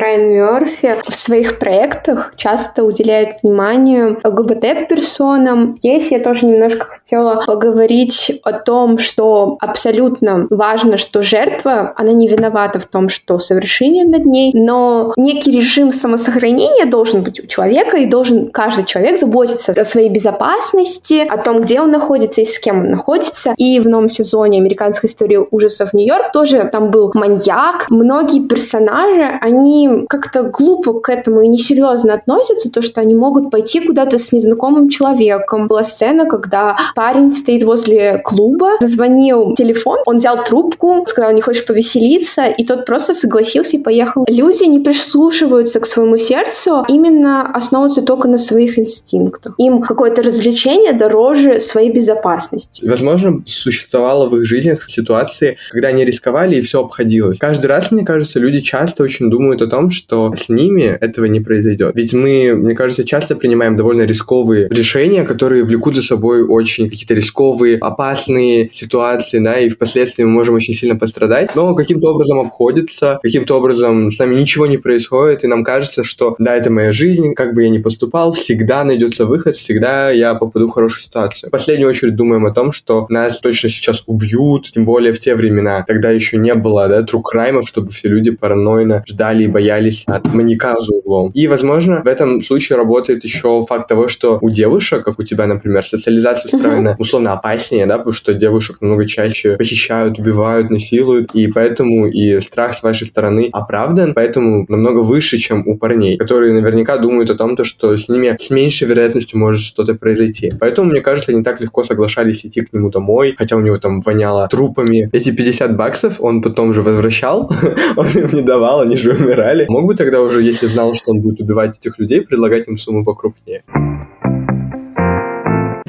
Райан 0.00 0.32
Мерфи 0.32 0.96
в 1.06 1.14
своих 1.14 1.58
проектах 1.58 2.32
часто 2.36 2.84
уделяет 2.84 3.42
внимание 3.42 4.16
ЛГБТ-персонам. 4.24 5.76
Здесь 5.78 6.10
я 6.10 6.20
тоже 6.20 6.46
немножко 6.46 6.86
хотела 6.86 7.44
поговорить 7.46 8.40
о 8.42 8.52
том, 8.52 8.98
что 8.98 9.58
абсолютно 9.60 10.46
важно, 10.48 10.96
что 10.96 11.20
жертва, 11.22 11.92
она 11.96 12.12
не 12.12 12.28
виновата 12.28 12.78
в 12.78 12.86
том, 12.86 13.08
что 13.10 13.38
совершение 13.38 14.04
над 14.04 14.24
ней, 14.24 14.52
но 14.54 15.12
некий 15.16 15.50
режим 15.50 15.92
самосохранения 15.92 16.86
должен 16.86 17.22
быть 17.22 17.40
у 17.40 17.46
человека, 17.46 17.98
и 17.98 18.06
должен 18.06 18.48
каждый 18.48 18.84
человек 18.84 19.18
заботиться 19.18 19.72
о 19.72 19.84
своей 19.84 20.08
безопасности, 20.08 21.26
о 21.28 21.36
том, 21.36 21.60
где 21.60 21.80
он 21.80 21.90
находится 21.90 22.40
и 22.40 22.46
с 22.46 22.58
кем 22.58 22.80
он 22.80 22.90
находится. 22.90 23.52
И 23.58 23.78
в 23.80 23.88
новом 23.88 24.08
сезоне 24.08 24.60
«Американской 24.60 25.08
истории 25.08 25.40
ужасов 25.50 25.92
Нью-Йорк» 25.92 26.32
тоже 26.32 26.68
там 26.72 26.90
был 26.90 27.10
маньяк. 27.12 27.86
Многие 27.90 28.40
персонажи, 28.40 29.38
они 29.40 29.89
как-то 30.08 30.42
глупо 30.44 31.00
к 31.00 31.08
этому 31.08 31.42
и 31.42 31.48
несерьезно 31.48 32.14
относятся, 32.14 32.70
то, 32.70 32.82
что 32.82 33.00
они 33.00 33.14
могут 33.14 33.50
пойти 33.50 33.80
куда-то 33.80 34.18
с 34.18 34.32
незнакомым 34.32 34.88
человеком. 34.88 35.68
Была 35.68 35.84
сцена, 35.84 36.26
когда 36.26 36.76
парень 36.94 37.34
стоит 37.34 37.62
возле 37.62 38.18
клуба, 38.24 38.72
зазвонил 38.80 39.54
телефон, 39.54 39.98
он 40.06 40.18
взял 40.18 40.44
трубку, 40.44 41.04
сказал, 41.08 41.32
не 41.32 41.40
хочешь 41.40 41.64
повеселиться, 41.66 42.46
и 42.46 42.64
тот 42.64 42.86
просто 42.86 43.14
согласился 43.14 43.76
и 43.76 43.80
поехал. 43.80 44.24
Люди 44.28 44.64
не 44.64 44.80
прислушиваются 44.80 45.80
к 45.80 45.86
своему 45.86 46.18
сердцу, 46.18 46.84
именно 46.88 47.50
основываются 47.52 48.02
только 48.02 48.28
на 48.28 48.38
своих 48.38 48.78
инстинктах. 48.78 49.54
Им 49.58 49.82
какое-то 49.82 50.22
развлечение 50.22 50.92
дороже 50.92 51.60
своей 51.60 51.90
безопасности. 51.90 52.86
Возможно, 52.86 53.42
существовало 53.46 54.28
в 54.28 54.36
их 54.36 54.44
жизнях 54.44 54.88
ситуации, 54.90 55.58
когда 55.70 55.88
они 55.88 56.04
рисковали 56.04 56.56
и 56.56 56.60
все 56.60 56.80
обходилось. 56.80 57.38
Каждый 57.38 57.66
раз, 57.66 57.90
мне 57.90 58.04
кажется, 58.04 58.38
люди 58.38 58.60
часто 58.60 59.02
очень 59.02 59.30
думают 59.30 59.62
о 59.62 59.66
том, 59.66 59.79
том, 59.80 59.90
что 59.90 60.34
с 60.34 60.48
ними 60.48 60.82
этого 60.82 61.24
не 61.24 61.40
произойдет. 61.40 61.92
Ведь 61.94 62.12
мы, 62.12 62.54
мне 62.54 62.74
кажется, 62.74 63.04
часто 63.04 63.34
принимаем 63.34 63.76
довольно 63.76 64.02
рисковые 64.02 64.68
решения, 64.68 65.24
которые 65.24 65.64
влекут 65.64 65.96
за 65.96 66.02
собой 66.02 66.42
очень 66.42 66.90
какие-то 66.90 67.14
рисковые, 67.14 67.78
опасные 67.78 68.68
ситуации, 68.72 69.38
да, 69.38 69.58
и 69.58 69.68
впоследствии 69.68 70.24
мы 70.24 70.30
можем 70.30 70.54
очень 70.54 70.74
сильно 70.74 70.96
пострадать, 70.96 71.54
но 71.54 71.74
каким-то 71.74 72.10
образом 72.10 72.40
обходится, 72.40 73.18
каким-то 73.22 73.56
образом 73.56 74.12
с 74.12 74.18
нами 74.18 74.34
ничего 74.34 74.66
не 74.66 74.76
происходит, 74.76 75.44
и 75.44 75.46
нам 75.46 75.64
кажется, 75.64 76.04
что 76.04 76.36
да, 76.38 76.56
это 76.56 76.70
моя 76.70 76.92
жизнь, 76.92 77.34
как 77.34 77.54
бы 77.54 77.62
я 77.62 77.70
ни 77.70 77.78
поступал, 77.78 78.32
всегда 78.32 78.84
найдется 78.84 79.24
выход, 79.24 79.54
всегда 79.54 80.10
я 80.10 80.34
попаду 80.34 80.68
в 80.68 80.72
хорошую 80.72 81.04
ситуацию. 81.04 81.48
В 81.48 81.52
последнюю 81.52 81.88
очередь 81.88 82.16
думаем 82.16 82.44
о 82.46 82.50
том, 82.50 82.72
что 82.72 83.06
нас 83.08 83.40
точно 83.40 83.68
сейчас 83.68 84.02
убьют, 84.06 84.70
тем 84.70 84.84
более 84.84 85.12
в 85.12 85.20
те 85.20 85.34
времена. 85.34 85.84
Тогда 85.86 86.10
еще 86.10 86.36
не 86.36 86.54
было, 86.54 86.88
да, 86.88 87.02
true 87.02 87.23
crime 87.23 87.50
ов, 87.50 87.66
чтобы 87.66 87.88
все 87.88 88.08
люди 88.08 88.30
паранойно 88.30 89.04
ждали 89.06 89.44
и 89.44 89.46
боялись 89.46 89.69
боялись 89.70 90.04
от 90.06 90.34
маньяка 90.34 90.80
за 90.80 90.92
углом. 90.92 91.30
И, 91.34 91.46
возможно, 91.46 92.02
в 92.04 92.08
этом 92.08 92.42
случае 92.42 92.76
работает 92.76 93.24
еще 93.24 93.64
факт 93.68 93.88
того, 93.88 94.08
что 94.08 94.38
у 94.40 94.50
девушек, 94.50 95.04
как 95.04 95.18
у 95.18 95.22
тебя, 95.22 95.46
например, 95.46 95.84
социализация 95.84 96.50
устроена 96.52 96.96
условно 96.98 97.32
опаснее, 97.32 97.86
да, 97.86 97.98
потому 97.98 98.12
что 98.12 98.34
девушек 98.34 98.80
намного 98.80 99.06
чаще 99.06 99.56
похищают, 99.56 100.18
убивают, 100.18 100.70
насилуют, 100.70 101.34
и 101.34 101.46
поэтому 101.46 102.08
и 102.08 102.40
страх 102.40 102.76
с 102.76 102.82
вашей 102.82 103.06
стороны 103.06 103.48
оправдан, 103.52 104.14
поэтому 104.14 104.66
намного 104.68 105.00
выше, 105.00 105.38
чем 105.38 105.62
у 105.66 105.76
парней, 105.76 106.16
которые 106.16 106.52
наверняка 106.52 106.96
думают 106.96 107.30
о 107.30 107.34
том, 107.34 107.56
то, 107.56 107.64
что 107.64 107.96
с 107.96 108.08
ними 108.08 108.36
с 108.38 108.50
меньшей 108.50 108.88
вероятностью 108.88 109.38
может 109.38 109.60
что-то 109.60 109.94
произойти. 109.94 110.52
Поэтому, 110.60 110.90
мне 110.90 111.00
кажется, 111.00 111.32
они 111.32 111.42
так 111.42 111.60
легко 111.60 111.84
соглашались 111.84 112.44
идти 112.44 112.60
к 112.62 112.72
нему 112.72 112.90
домой, 112.90 113.34
хотя 113.38 113.56
у 113.56 113.60
него 113.60 113.76
там 113.76 114.00
воняло 114.00 114.48
трупами. 114.48 115.08
Эти 115.12 115.30
50 115.30 115.76
баксов 115.76 116.16
он 116.20 116.42
потом 116.42 116.72
же 116.72 116.82
возвращал, 116.82 117.50
он 117.96 118.06
им 118.14 118.28
не 118.32 118.42
давал, 118.42 118.80
они 118.80 118.96
же 118.96 119.12
умирали, 119.12 119.59
далее. 119.60 119.70
Мог 119.70 119.86
бы 119.86 119.94
тогда 119.94 120.20
уже, 120.20 120.42
если 120.42 120.66
знал, 120.66 120.94
что 120.94 121.10
он 121.12 121.20
будет 121.20 121.40
убивать 121.40 121.78
этих 121.78 121.98
людей, 121.98 122.22
предлагать 122.22 122.68
им 122.68 122.76
сумму 122.76 123.04
покрупнее. 123.04 123.62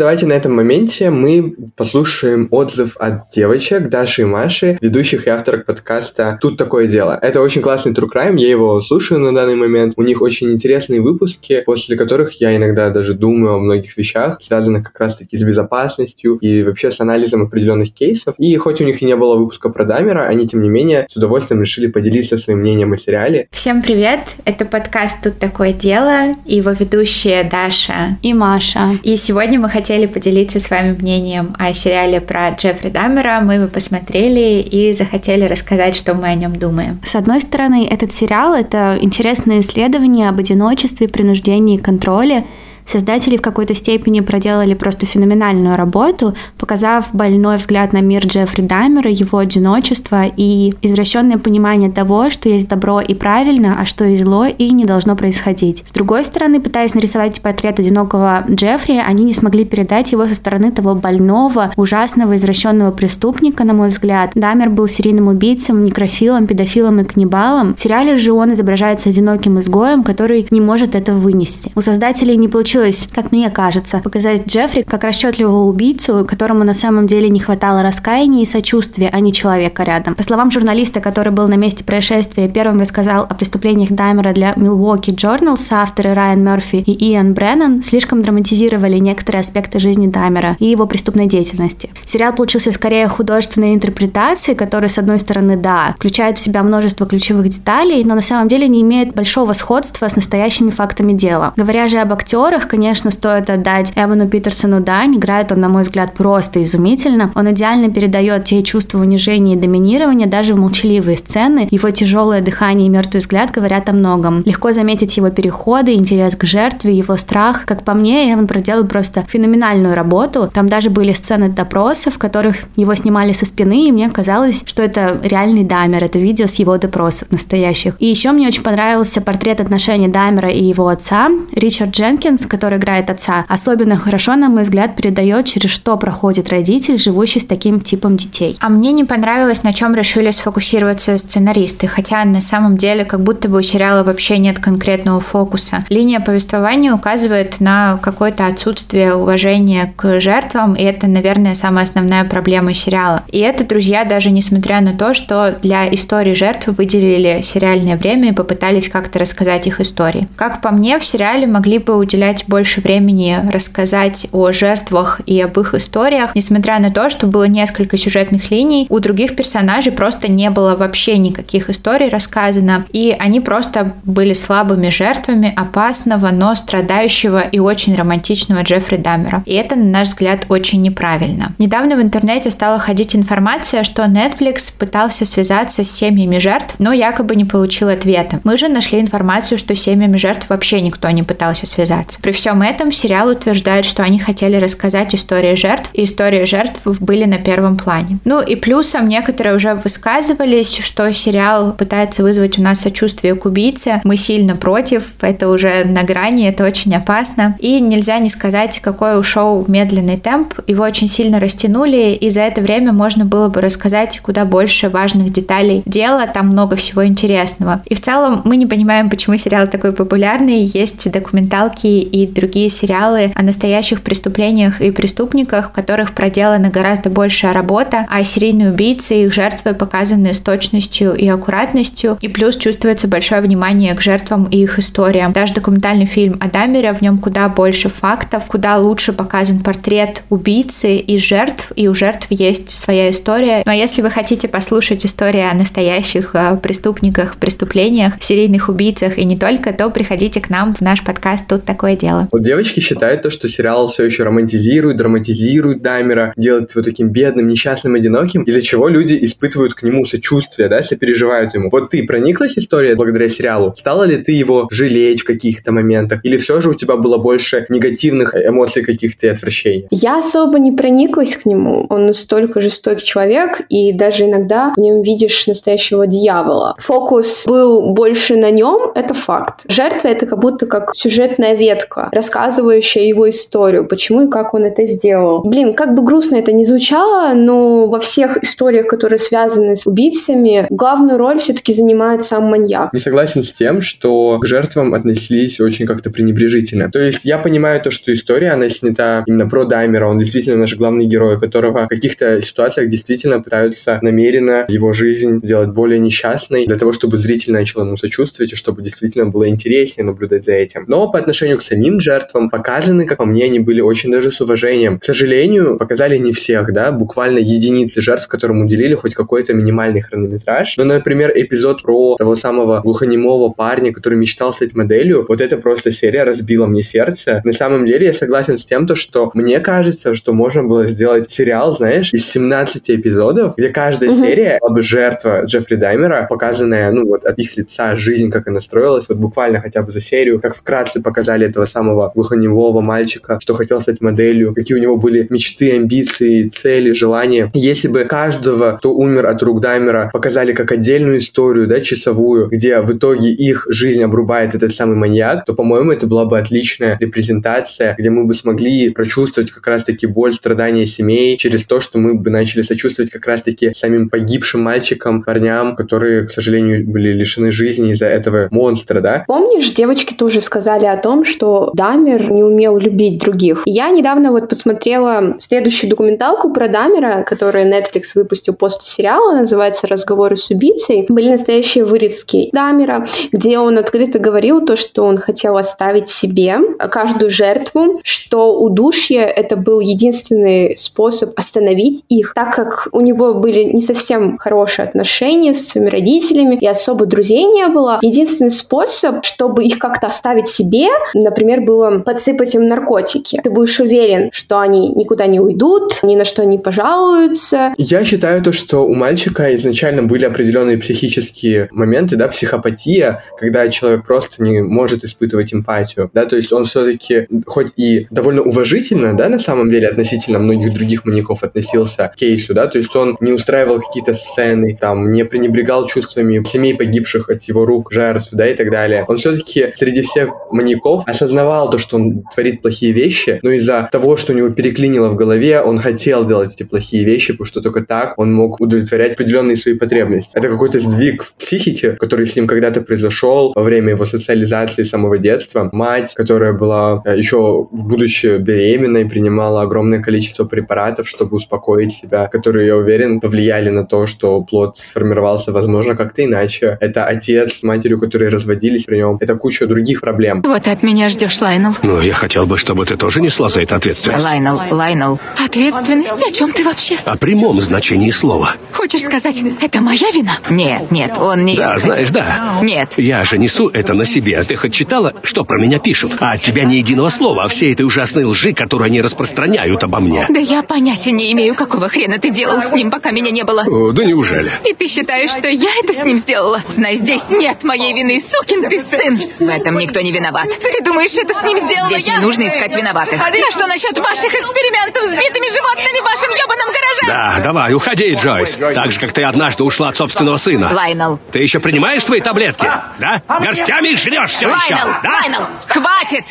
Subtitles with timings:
[0.02, 5.68] Давайте на этом моменте мы послушаем отзыв от девочек Даши и Маши, ведущих и авторок
[5.68, 7.20] подкаста «Тут такое дело».
[7.22, 9.94] Это очень классный true crime, я его слушаю на данный момент.
[9.98, 14.86] У них очень интересные выпуски, после которых я иногда даже думаю о многих вещах, связанных
[14.86, 18.34] как раз-таки с безопасностью и вообще с анализом определенных кейсов.
[18.40, 21.16] И хоть у них и не было выпуска про Дамера, они, тем не менее, с
[21.16, 23.48] удовольствием решили поделиться своим мнением о сериале.
[23.52, 24.22] Всем привет!
[24.46, 28.98] Это подкаст «Тут такое дело» и его ведущие Даша и Маша.
[29.04, 33.42] И сегодня мы хотим хотели поделиться с вами мнением о сериале про Джеффри Даммера.
[33.42, 37.02] Мы его посмотрели и захотели рассказать, что мы о нем думаем.
[37.04, 42.46] С одной стороны, этот сериал— это интересное исследование об одиночестве, принуждении и контроле,
[42.92, 49.10] Создатели в какой-то степени проделали просто феноменальную работу, показав больной взгляд на мир Джеффри Даймера,
[49.10, 54.46] его одиночество и извращенное понимание того, что есть добро и правильно, а что есть зло
[54.46, 55.86] и не должно происходить.
[55.88, 60.70] С другой стороны, пытаясь нарисовать портрет одинокого Джеффри, они не смогли передать его со стороны
[60.70, 64.32] того больного, ужасного, извращенного преступника, на мой взгляд.
[64.36, 67.74] Дамер был серийным убийцем, некрофилом, педофилом и каннибалом.
[67.76, 71.72] В сериале же он изображается одиноким изгоем, который не может этого вынести.
[71.74, 76.74] У создателей не получилось получилось, как мне кажется, показать Джеффри как расчетливого убийцу, которому на
[76.74, 80.16] самом деле не хватало раскаяния и сочувствия, а не человека рядом.
[80.16, 85.16] По словам журналиста, который был на месте происшествия, первым рассказал о преступлениях Даймера для Milwaukee
[85.16, 90.88] Journal, авторы Райан Мерфи и Иэн Бреннан слишком драматизировали некоторые аспекты жизни Даймера и его
[90.88, 91.92] преступной деятельности.
[92.06, 97.48] Сериал получился скорее художественной интерпретацией, которая, с одной стороны, да, включает в себя множество ключевых
[97.50, 101.54] деталей, но на самом деле не имеет большого сходства с настоящими фактами дела.
[101.56, 105.16] Говоря же об актерах, конечно, стоит отдать Эвану Питерсону дань.
[105.16, 107.32] Играет он, на мой взгляд, просто изумительно.
[107.36, 111.68] Он идеально передает те чувства унижения и доминирования даже в молчаливые сцены.
[111.72, 114.44] Его тяжелое дыхание и мертвый взгляд говорят о многом.
[114.46, 117.66] Легко заметить его переходы, интерес к жертве, его страх.
[117.66, 120.50] Как по мне, Эван проделал просто феноменальную работу.
[120.54, 124.84] Там даже были сцены допросов, в которых его снимали со спины, и мне казалось, что
[124.84, 127.96] это реальный Даймер, это видео с его допросов настоящих.
[128.00, 131.30] И еще мне очень понравился портрет отношений Даймера и его отца.
[131.54, 137.00] Ричард Дженкинс, который играет отца, особенно хорошо, на мой взгляд, передает, через что проходит родитель,
[137.00, 138.58] живущий с таким типом детей.
[138.60, 143.48] А мне не понравилось, на чем решили сфокусироваться сценаристы, хотя на самом деле как будто
[143.48, 145.86] бы у сериала вообще нет конкретного фокуса.
[145.88, 152.74] Линия повествования указывает на какое-то отсутствие уважения к жертвам, и это, наверное, самая основная проблема
[152.74, 153.24] сериала.
[153.32, 158.34] И это, друзья, даже несмотря на то, что для истории жертв выделили сериальное время и
[158.34, 160.28] попытались как-то рассказать их истории.
[160.36, 165.40] Как по мне, в сериале могли бы уделять дать больше времени рассказать о жертвах и
[165.42, 170.30] об их историях, несмотря на то, что было несколько сюжетных линий, у других персонажей просто
[170.30, 177.42] не было вообще никаких историй рассказано, и они просто были слабыми жертвами опасного, но страдающего
[177.42, 179.44] и очень романтичного Джеффри Даммера.
[179.46, 181.54] И это, на наш взгляд, очень неправильно.
[181.58, 187.36] Недавно в интернете стала ходить информация, что Netflix пытался связаться с семьями жертв, но якобы
[187.36, 188.40] не получил ответа.
[188.44, 192.20] Мы же нашли информацию, что семьями жертв вообще никто не пытался связаться.
[192.32, 197.26] При всем этом сериал утверждает, что они хотели рассказать истории жертв, и истории жертв были
[197.26, 198.20] на первом плане.
[198.24, 204.00] Ну и плюсом некоторые уже высказывались, что сериал пытается вызвать у нас сочувствие к убийце.
[204.06, 207.58] Мы сильно против, это уже на грани, это очень опасно.
[207.60, 210.54] И нельзя не сказать, какой у шоу медленный темп.
[210.68, 215.34] Его очень сильно растянули, и за это время можно было бы рассказать куда больше важных
[215.34, 217.82] деталей дела, там много всего интересного.
[217.88, 220.64] И в целом мы не понимаем, почему сериал такой популярный.
[220.64, 227.54] Есть документалки и другие сериалы о настоящих преступлениях и преступниках, в которых проделана гораздо большая
[227.54, 233.08] работа, а серийные убийцы и их жертвы показаны с точностью и аккуратностью, и плюс чувствуется
[233.08, 235.34] большое внимание к жертвам и их историям.
[235.34, 240.98] Даже документальный фильм о Дамере, в нем куда больше фактов, куда лучше показан портрет убийцы
[240.98, 243.64] и жертв, и у жертв есть своя история.
[243.66, 249.26] Ну а если вы хотите послушать истории о настоящих э, преступниках, преступлениях, серийных убийцах и
[249.26, 252.11] не только, то приходите к нам в наш подкаст «Тут такое дело».
[252.32, 257.48] Вот девочки считают то, что сериал все еще романтизирует, драматизирует Дамера, делает его таким бедным,
[257.48, 261.70] несчастным, одиноким, из-за чего люди испытывают к нему сочувствие, да, сопереживают ему.
[261.72, 263.74] Вот ты прониклась историей благодаря сериалу?
[263.78, 266.22] Стала ли ты его жалеть в каких-то моментах?
[266.24, 269.88] Или все же у тебя было больше негативных эмоций каких-то и отвращений?
[269.92, 271.86] Я особо не прониклась к нему.
[271.90, 276.76] Он настолько жестокий человек, и даже иногда в нем видишь настоящего дьявола.
[276.80, 279.66] Фокус был больше на нем, это факт.
[279.68, 284.86] Жертва— это как будто как сюжетная ветка, рассказывающая его историю, почему и как он это
[284.86, 285.42] сделал.
[285.44, 290.68] Блин, как бы грустно это ни звучало, но во всех историях, которые связаны с убийцами,
[290.70, 292.94] главную роль все-таки занимает сам маньяк.
[292.94, 296.92] Не согласен с тем, что к жертвам отнеслись очень как-то пренебрежительно.
[296.92, 300.76] То есть я понимаю то, что история, она снята именно про Даймера, он действительно наш
[300.76, 306.78] главный герой, которого в каких-то ситуациях действительно пытаются намеренно его жизнь сделать более несчастной, для
[306.78, 310.86] того, чтобы зритель начал ему сочувствовать, и чтобы действительно было интереснее наблюдать за этим.
[310.88, 314.42] Но по отношению к самим жертвам показаны, как по мне, они были очень даже с
[314.42, 315.00] уважением.
[315.00, 320.78] К сожалению, показали не всех, да, буквально единицы жертв, которым уделили хоть какой-то минимальный хронометраж.
[320.78, 325.92] Но, например, эпизод про того самого глухонемого парня, который мечтал стать моделью, вот это просто
[325.92, 327.42] серия разбила мне сердце.
[327.44, 331.30] На самом деле я согласен с тем, то, что мне кажется, что можно было сделать
[331.30, 334.26] сериал, знаешь, из 17 эпизодов, где каждая угу.
[334.26, 339.10] серия об жертва Джеффри Даймера, показанная, ну, вот от их лица жизнь, как она строилась,
[339.10, 343.82] вот буквально хотя бы за серию, как вкратце показали этого самого глухонемого мальчика, что хотел
[343.82, 347.52] стать моделью, какие у него были мечты, амбиции, цели, желания.
[347.54, 352.82] Если бы каждого, кто умер от рук Даймера, показали как отдельную историю, да, часовую, где
[352.82, 357.96] в итоге их жизнь обрубает этот самый маньяк, то, по-моему, это была бы отличная репрезентация,
[357.98, 362.30] где мы бы смогли прочувствовать как раз-таки боль, страдания семей через то, что мы бы
[362.30, 368.08] начали сочувствовать как раз-таки самим погибшим мальчикам, парням, которые, к сожалению, были лишены жизни из-за
[368.08, 369.24] этого монстра, да?
[369.28, 373.64] Помнишь, девочки тоже сказали о том, что Дамер не умел любить других.
[373.66, 380.36] Я недавно вот посмотрела следующую документалку про Дамера, которую Netflix выпустил после сериала, называется «Разговоры
[380.36, 381.06] с убийцей».
[381.10, 386.58] Были настоящие вырезки Дамера, где он открыто говорил то, что он хотел оставить себе
[386.90, 393.64] каждую жертву, что удушье— это был единственный способ остановить их, так как у него были
[393.64, 398.00] не совсем хорошие отношения с своими родителями и особо друзей не было.
[398.02, 403.42] Единственный способ, чтобы их как-то оставить себе, например, было подсыпать им наркотики.
[403.44, 407.74] Ты будешь уверен, что они никуда не уйдут, ни на что не пожалуются.
[407.78, 414.06] Я считаю то, что у мальчика изначально были определенные психические моменты, да, психопатия, когда человек
[414.06, 419.30] просто не может испытывать эмпатию, да, то есть он все-таки хоть и довольно уважительно, да,
[419.30, 423.32] на самом деле относительно многих других маньяков относился к кейсу, да, то есть он не
[423.32, 428.54] устраивал какие-то сцены, там, не пренебрегал чувствами семей погибших от его рук, жертв, да, и
[428.54, 429.06] так далее.
[429.08, 431.04] Он все-таки среди всех маньяков
[431.42, 435.16] осознавал то, что он творит плохие вещи, но из-за того, что у него переклинило в
[435.16, 439.56] голове, он хотел делать эти плохие вещи, потому что только так он мог удовлетворять определенные
[439.56, 440.38] свои потребности.
[440.38, 444.90] Это какой-то сдвиг в психике, который с ним когда-то произошел во время его социализации с
[444.90, 445.70] самого детства.
[445.72, 452.28] Мать, которая была э, еще в будущее беременной, принимала огромное количество препаратов, чтобы успокоить себя,
[452.28, 456.78] которые, я уверен, повлияли на то, что плод сформировался, возможно, как-то иначе.
[456.82, 459.18] Это отец с матерью, которые разводились при нем.
[459.20, 460.42] Это куча других проблем.
[460.42, 461.76] Вот от меня ждешь несешь, Лайнел?
[461.82, 464.24] Ну, я хотел бы, чтобы ты тоже несла за это ответственность.
[464.24, 465.20] Лайнел, Лайнел.
[465.44, 466.24] Ответственность?
[466.24, 466.98] О чем ты вообще?
[467.06, 468.56] О прямом значении слова.
[468.74, 470.34] Хочешь сказать, это моя вина?
[470.50, 471.56] Нет, нет, он не...
[471.56, 472.60] Да, знаешь, да.
[472.62, 472.94] Нет.
[472.98, 474.42] Я же несу это на себе.
[474.44, 476.18] Ты хоть читала, что про меня пишут?
[476.20, 480.00] А от тебя ни единого слова о всей этой ужасной лжи, которую они распространяют обо
[480.00, 480.26] мне.
[480.30, 483.64] Да я понятия не имею, какого хрена ты делал с ним, пока меня не было.
[483.68, 484.52] О, да неужели?
[484.66, 486.62] И ты считаешь, что я это с ним сделала?
[486.68, 489.18] Знай, здесь нет моей вины, сукин ты сын.
[489.40, 490.48] В этом никто не виноват.
[490.50, 492.16] Ты думаешь, это с ним сделала Здесь я?
[492.18, 493.22] не нужно искать виноватых.
[493.22, 497.08] А что насчет ваших экспериментов с битыми животными в вашем ебаном гараже?
[497.08, 498.58] Да, давай, уходи, Джойс.
[498.76, 500.72] Так же, как ты однажды ушла от собственного сына.
[500.74, 501.20] Лайнел.
[501.32, 502.68] Ты еще принимаешь свои таблетки?
[503.00, 503.22] Да?
[503.40, 504.76] Горстями их жрешь все еще?
[504.76, 505.10] Лайнел, Да?
[505.22, 506.26] Лайнел, хватит!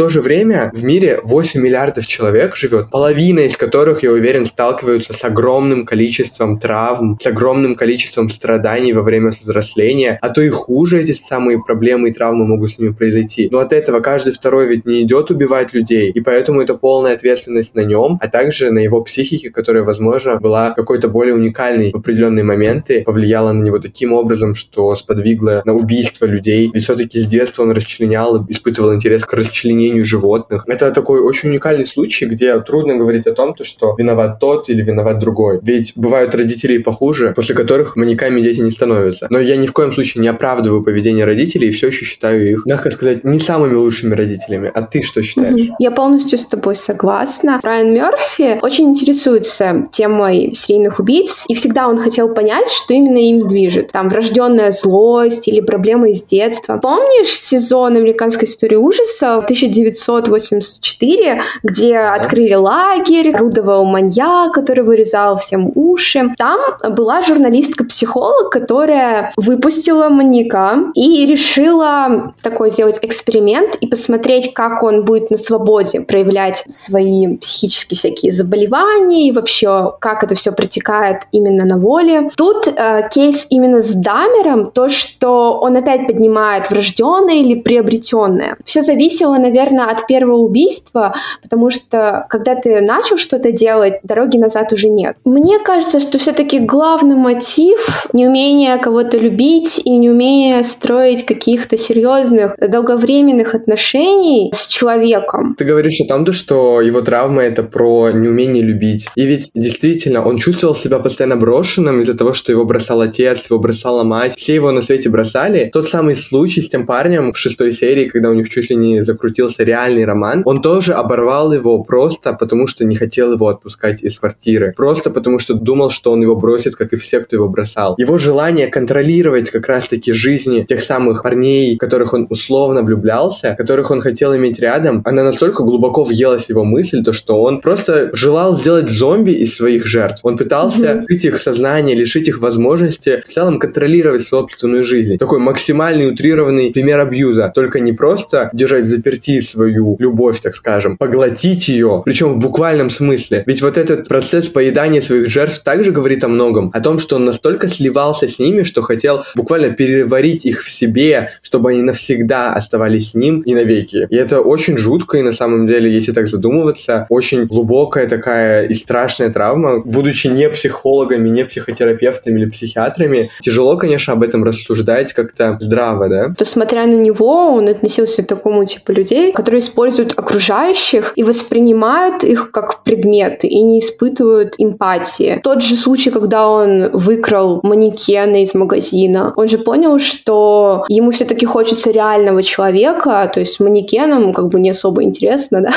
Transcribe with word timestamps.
То 0.00 0.08
же 0.08 0.22
время 0.22 0.72
в 0.72 0.82
мире 0.82 1.20
8 1.24 1.60
миллиардов 1.60 2.06
человек 2.06 2.56
живет, 2.56 2.88
половина 2.88 3.40
из 3.40 3.58
которых, 3.58 4.02
я 4.02 4.10
уверен, 4.12 4.46
сталкиваются 4.46 5.12
с 5.12 5.22
огромным 5.24 5.84
количеством 5.84 6.58
травм, 6.58 7.18
с 7.20 7.26
огромным 7.26 7.74
количеством 7.74 8.30
страданий 8.30 8.94
во 8.94 9.02
время 9.02 9.28
взросления, 9.28 10.18
а 10.22 10.30
то 10.30 10.40
и 10.40 10.48
хуже 10.48 11.02
эти 11.02 11.12
самые 11.12 11.62
проблемы 11.62 12.08
и 12.08 12.12
травмы 12.14 12.46
могут 12.46 12.70
с 12.70 12.78
ними 12.78 12.94
произойти. 12.94 13.50
Но 13.52 13.58
от 13.58 13.74
этого 13.74 14.00
каждый 14.00 14.32
второй 14.32 14.68
ведь 14.68 14.86
не 14.86 15.02
идет 15.02 15.30
убивать 15.30 15.74
людей, 15.74 16.10
и 16.10 16.20
поэтому 16.20 16.62
это 16.62 16.76
полная 16.76 17.12
ответственность 17.12 17.74
на 17.74 17.80
нем, 17.80 18.18
а 18.22 18.28
также 18.28 18.70
на 18.70 18.78
его 18.78 19.02
психике, 19.02 19.50
которая, 19.50 19.82
возможно, 19.82 20.36
была 20.36 20.70
какой-то 20.70 21.08
более 21.08 21.34
уникальной 21.34 21.90
в 21.92 21.96
определенные 21.96 22.42
моменты, 22.42 23.02
повлияла 23.02 23.52
на 23.52 23.62
него 23.62 23.78
таким 23.78 24.14
образом, 24.14 24.54
что 24.54 24.96
сподвигло 24.96 25.60
на 25.66 25.74
убийство 25.74 26.24
людей. 26.24 26.70
Ведь 26.72 26.84
все-таки 26.84 27.18
с 27.18 27.26
детства 27.26 27.64
он 27.64 27.72
расчленял, 27.72 28.46
испытывал 28.48 28.94
интерес 28.94 29.26
к 29.26 29.34
расчленению 29.34 29.89
животных. 30.04 30.64
Это 30.66 30.90
такой 30.90 31.20
очень 31.20 31.50
уникальный 31.50 31.86
случай, 31.86 32.26
где 32.26 32.58
трудно 32.60 32.96
говорить 32.96 33.26
о 33.26 33.32
том, 33.32 33.54
то, 33.54 33.64
что 33.64 33.94
виноват 33.98 34.38
тот 34.40 34.68
или 34.68 34.82
виноват 34.82 35.18
другой. 35.18 35.60
Ведь 35.62 35.92
бывают 35.96 36.34
родители 36.34 36.78
похуже, 36.78 37.32
после 37.34 37.54
которых 37.54 37.96
маньяками 37.96 38.40
дети 38.40 38.60
не 38.60 38.70
становятся. 38.70 39.26
Но 39.30 39.38
я 39.38 39.56
ни 39.56 39.66
в 39.66 39.72
коем 39.72 39.92
случае 39.92 40.22
не 40.22 40.28
оправдываю 40.28 40.82
поведение 40.82 41.24
родителей 41.24 41.68
и 41.68 41.70
все 41.70 41.88
еще 41.88 42.04
считаю 42.04 42.50
их, 42.50 42.66
мягко 42.66 42.90
сказать, 42.90 43.24
не 43.24 43.38
самыми 43.38 43.74
лучшими 43.74 44.14
родителями. 44.14 44.70
А 44.74 44.82
ты 44.82 45.02
что 45.02 45.22
считаешь? 45.22 45.70
Я 45.78 45.90
полностью 45.90 46.38
с 46.38 46.46
тобой 46.46 46.76
согласна. 46.76 47.60
Райан 47.62 47.92
Мерфи 47.92 48.58
очень 48.62 48.90
интересуется 48.90 49.88
темой 49.92 50.52
серийных 50.54 50.98
убийц, 51.00 51.44
и 51.48 51.54
всегда 51.54 51.88
он 51.88 51.98
хотел 51.98 52.32
понять, 52.34 52.68
что 52.68 52.94
именно 52.94 53.18
им 53.18 53.46
движет. 53.48 53.92
Там 53.92 54.08
врожденная 54.08 54.72
злость 54.72 55.48
или 55.48 55.60
проблемы 55.60 56.12
из 56.12 56.22
детства. 56.22 56.78
Помнишь 56.78 57.28
сезон 57.28 57.96
американской 57.96 58.46
истории 58.48 58.76
ужасов 58.76 59.46
1984, 59.70 61.42
где 61.62 61.98
открыли 61.98 62.54
лагерь, 62.54 63.32
орудовал 63.34 63.84
маньяк, 63.84 64.52
который 64.52 64.84
вырезал 64.84 65.36
всем 65.38 65.70
уши. 65.74 66.34
Там 66.36 66.60
была 66.90 67.22
журналистка-психолог, 67.22 68.50
которая 68.50 69.32
выпустила 69.36 70.08
маньяка 70.08 70.92
и 70.94 71.26
решила 71.26 72.34
такой 72.42 72.70
сделать 72.70 72.98
эксперимент 73.02 73.76
и 73.76 73.86
посмотреть, 73.86 74.52
как 74.54 74.82
он 74.82 75.04
будет 75.04 75.30
на 75.30 75.36
свободе 75.36 76.00
проявлять 76.00 76.64
свои 76.68 77.36
психические 77.36 77.96
всякие 77.96 78.32
заболевания 78.32 79.28
и 79.28 79.32
вообще, 79.32 79.92
как 80.00 80.22
это 80.24 80.34
все 80.34 80.52
протекает 80.52 81.22
именно 81.32 81.64
на 81.64 81.78
воле. 81.78 82.30
Тут 82.36 82.68
э, 82.68 83.08
кейс 83.12 83.46
именно 83.50 83.82
с 83.82 83.92
Дамером, 83.94 84.70
то, 84.70 84.88
что 84.88 85.58
он 85.60 85.76
опять 85.76 86.06
поднимает 86.06 86.70
врожденное 86.70 87.36
или 87.36 87.54
приобретенное. 87.54 88.56
Все 88.64 88.82
зависело, 88.82 89.36
наверное, 89.36 89.59
от 89.68 90.06
первого 90.06 90.36
убийства, 90.36 91.14
потому 91.42 91.70
что 91.70 92.26
когда 92.28 92.54
ты 92.54 92.80
начал 92.80 93.16
что-то 93.18 93.52
делать, 93.52 93.94
дороги 94.02 94.36
назад 94.36 94.72
уже 94.72 94.88
нет. 94.88 95.16
Мне 95.24 95.58
кажется, 95.58 96.00
что 96.00 96.18
все-таки 96.18 96.58
главный 96.58 97.16
мотив— 97.16 98.06
неумение 98.12 98.78
кого-то 98.78 99.18
любить 99.18 99.80
и 99.84 99.90
неумение 99.96 100.64
строить 100.64 101.24
каких-то 101.24 101.76
серьезных, 101.76 102.56
долговременных 102.58 103.54
отношений 103.54 104.50
с 104.54 104.66
человеком. 104.66 105.54
Ты 105.56 105.64
говоришь 105.64 106.00
о 106.00 106.06
том, 106.06 106.24
то, 106.24 106.32
что 106.32 106.80
его 106.80 107.00
травма— 107.00 107.42
это 107.44 107.62
про 107.62 108.10
неумение 108.10 108.62
любить. 108.62 109.08
И 109.14 109.24
ведь 109.24 109.50
действительно 109.54 110.24
он 110.26 110.38
чувствовал 110.38 110.74
себя 110.74 110.98
постоянно 110.98 111.36
брошенным 111.36 112.00
из-за 112.00 112.16
того, 112.16 112.32
что 112.32 112.52
его 112.52 112.64
бросал 112.64 113.00
отец, 113.00 113.48
его 113.50 113.58
бросала 113.58 114.04
мать. 114.04 114.36
Все 114.36 114.54
его 114.54 114.70
на 114.72 114.82
свете 114.82 115.08
бросали. 115.08 115.70
Тот 115.72 115.88
самый 115.88 116.16
случай 116.16 116.62
с 116.62 116.68
тем 116.68 116.86
парнем 116.86 117.32
в 117.32 117.38
шестой 117.38 117.72
серии, 117.72 118.08
когда 118.08 118.30
у 118.30 118.34
них 118.34 118.48
чуть 118.48 118.70
ли 118.70 118.76
не 118.76 119.02
закрутился 119.50 119.64
реальный 119.64 120.04
роман, 120.04 120.42
он 120.44 120.62
тоже 120.62 120.92
оборвал 120.92 121.52
его 121.52 121.82
просто 121.82 122.32
потому, 122.32 122.66
что 122.66 122.84
не 122.84 122.96
хотел 122.96 123.32
его 123.32 123.48
отпускать 123.48 124.02
из 124.02 124.18
квартиры. 124.18 124.72
Просто 124.76 125.10
потому, 125.10 125.38
что 125.38 125.54
думал, 125.54 125.90
что 125.90 126.12
он 126.12 126.22
его 126.22 126.36
бросит, 126.36 126.76
как 126.76 126.92
и 126.92 126.96
все, 126.96 127.20
кто 127.20 127.36
его 127.36 127.48
бросал. 127.48 127.94
Его 127.98 128.18
желание 128.18 128.66
контролировать 128.66 129.50
как 129.50 129.66
раз-таки 129.68 130.12
жизни 130.12 130.64
тех 130.68 130.82
самых 130.82 131.22
парней, 131.22 131.76
в 131.76 131.78
которых 131.78 132.12
он 132.14 132.26
условно 132.30 132.82
влюблялся, 132.82 133.54
которых 133.58 133.90
он 133.90 134.00
хотел 134.00 134.34
иметь 134.34 134.60
рядом, 134.60 135.02
она 135.04 135.22
настолько 135.22 135.62
глубоко 135.62 136.04
въелась 136.04 136.46
в 136.46 136.50
его 136.50 136.64
мысль, 136.64 137.02
то 137.02 137.12
что 137.12 137.42
он 137.42 137.60
просто 137.60 138.10
желал 138.12 138.56
сделать 138.56 138.88
зомби 138.88 139.32
из 139.32 139.56
своих 139.56 139.86
жертв. 139.86 140.20
Он 140.22 140.36
пытался 140.36 140.84
mm-hmm. 140.84 141.04
лишить 141.08 141.24
их 141.24 141.40
сознания, 141.40 141.94
лишить 141.94 142.28
их 142.28 142.40
возможности 142.40 143.20
в 143.24 143.28
целом 143.28 143.58
контролировать 143.58 144.22
собственную 144.22 144.84
жизнь. 144.84 145.18
Такой 145.18 145.38
максимальный 145.38 146.08
утрированный 146.08 146.70
пример 146.70 147.00
абьюза. 147.00 147.52
Только 147.54 147.80
не 147.80 147.92
просто 147.92 148.50
держать 148.52 148.84
в 148.84 148.88
заперти 148.88 149.39
свою 149.40 149.96
любовь, 149.98 150.40
так 150.40 150.54
скажем, 150.54 150.96
поглотить 150.96 151.68
ее, 151.68 152.02
причем 152.04 152.34
в 152.34 152.38
буквальном 152.38 152.90
смысле. 152.90 153.44
Ведь 153.46 153.62
вот 153.62 153.78
этот 153.78 154.08
процесс 154.08 154.48
поедания 154.48 155.00
своих 155.00 155.28
жертв 155.28 155.62
также 155.62 155.92
говорит 155.92 156.24
о 156.24 156.28
многом. 156.28 156.70
О 156.74 156.80
том, 156.80 156.98
что 156.98 157.16
он 157.16 157.24
настолько 157.24 157.68
сливался 157.68 158.28
с 158.28 158.38
ними, 158.38 158.62
что 158.62 158.82
хотел 158.82 159.24
буквально 159.34 159.70
переварить 159.70 160.44
их 160.44 160.62
в 160.62 160.70
себе, 160.70 161.30
чтобы 161.42 161.70
они 161.70 161.82
навсегда 161.82 162.52
оставались 162.52 163.10
с 163.10 163.14
ним 163.14 163.40
и 163.40 163.54
навеки. 163.54 164.06
И 164.10 164.16
это 164.16 164.40
очень 164.40 164.76
жутко, 164.76 165.18
и 165.18 165.22
на 165.22 165.32
самом 165.32 165.66
деле, 165.66 165.92
если 165.92 166.12
так 166.12 166.26
задумываться, 166.26 167.06
очень 167.08 167.46
глубокая 167.46 168.08
такая 168.08 168.66
и 168.66 168.74
страшная 168.74 169.30
травма. 169.30 169.80
Будучи 169.84 170.26
не 170.26 170.48
психологами, 170.48 171.28
не 171.28 171.44
психотерапевтами 171.44 172.40
или 172.40 172.50
психиатрами, 172.50 173.30
тяжело, 173.40 173.76
конечно, 173.76 174.12
об 174.12 174.22
этом 174.22 174.44
рассуждать 174.44 175.12
как-то 175.12 175.56
здраво, 175.60 176.08
да? 176.08 176.34
То, 176.36 176.44
смотря 176.44 176.86
на 176.86 176.96
него, 176.96 177.54
он 177.54 177.68
относился 177.68 178.22
к 178.22 178.26
такому 178.26 178.64
типу 178.64 178.92
людей, 178.92 179.29
которые 179.32 179.60
используют 179.60 180.18
окружающих 180.18 181.12
и 181.16 181.22
воспринимают 181.22 182.24
их 182.24 182.50
как 182.50 182.82
предметы 182.82 183.46
и 183.46 183.62
не 183.62 183.80
испытывают 183.80 184.54
эмпатии. 184.58 185.40
Тот 185.42 185.62
же 185.62 185.76
случай, 185.76 186.10
когда 186.10 186.48
он 186.48 186.90
выкрал 186.92 187.60
манекены 187.62 188.42
из 188.42 188.54
магазина, 188.54 189.32
он 189.36 189.48
же 189.48 189.58
понял, 189.58 189.98
что 189.98 190.84
ему 190.88 191.10
все-таки 191.10 191.46
хочется 191.46 191.90
реального 191.90 192.42
человека, 192.42 193.30
то 193.32 193.40
есть 193.40 193.54
с 193.54 193.60
манекеном 193.60 194.32
как 194.32 194.48
бы 194.48 194.60
не 194.60 194.70
особо 194.70 195.02
интересно, 195.02 195.60
да? 195.62 195.72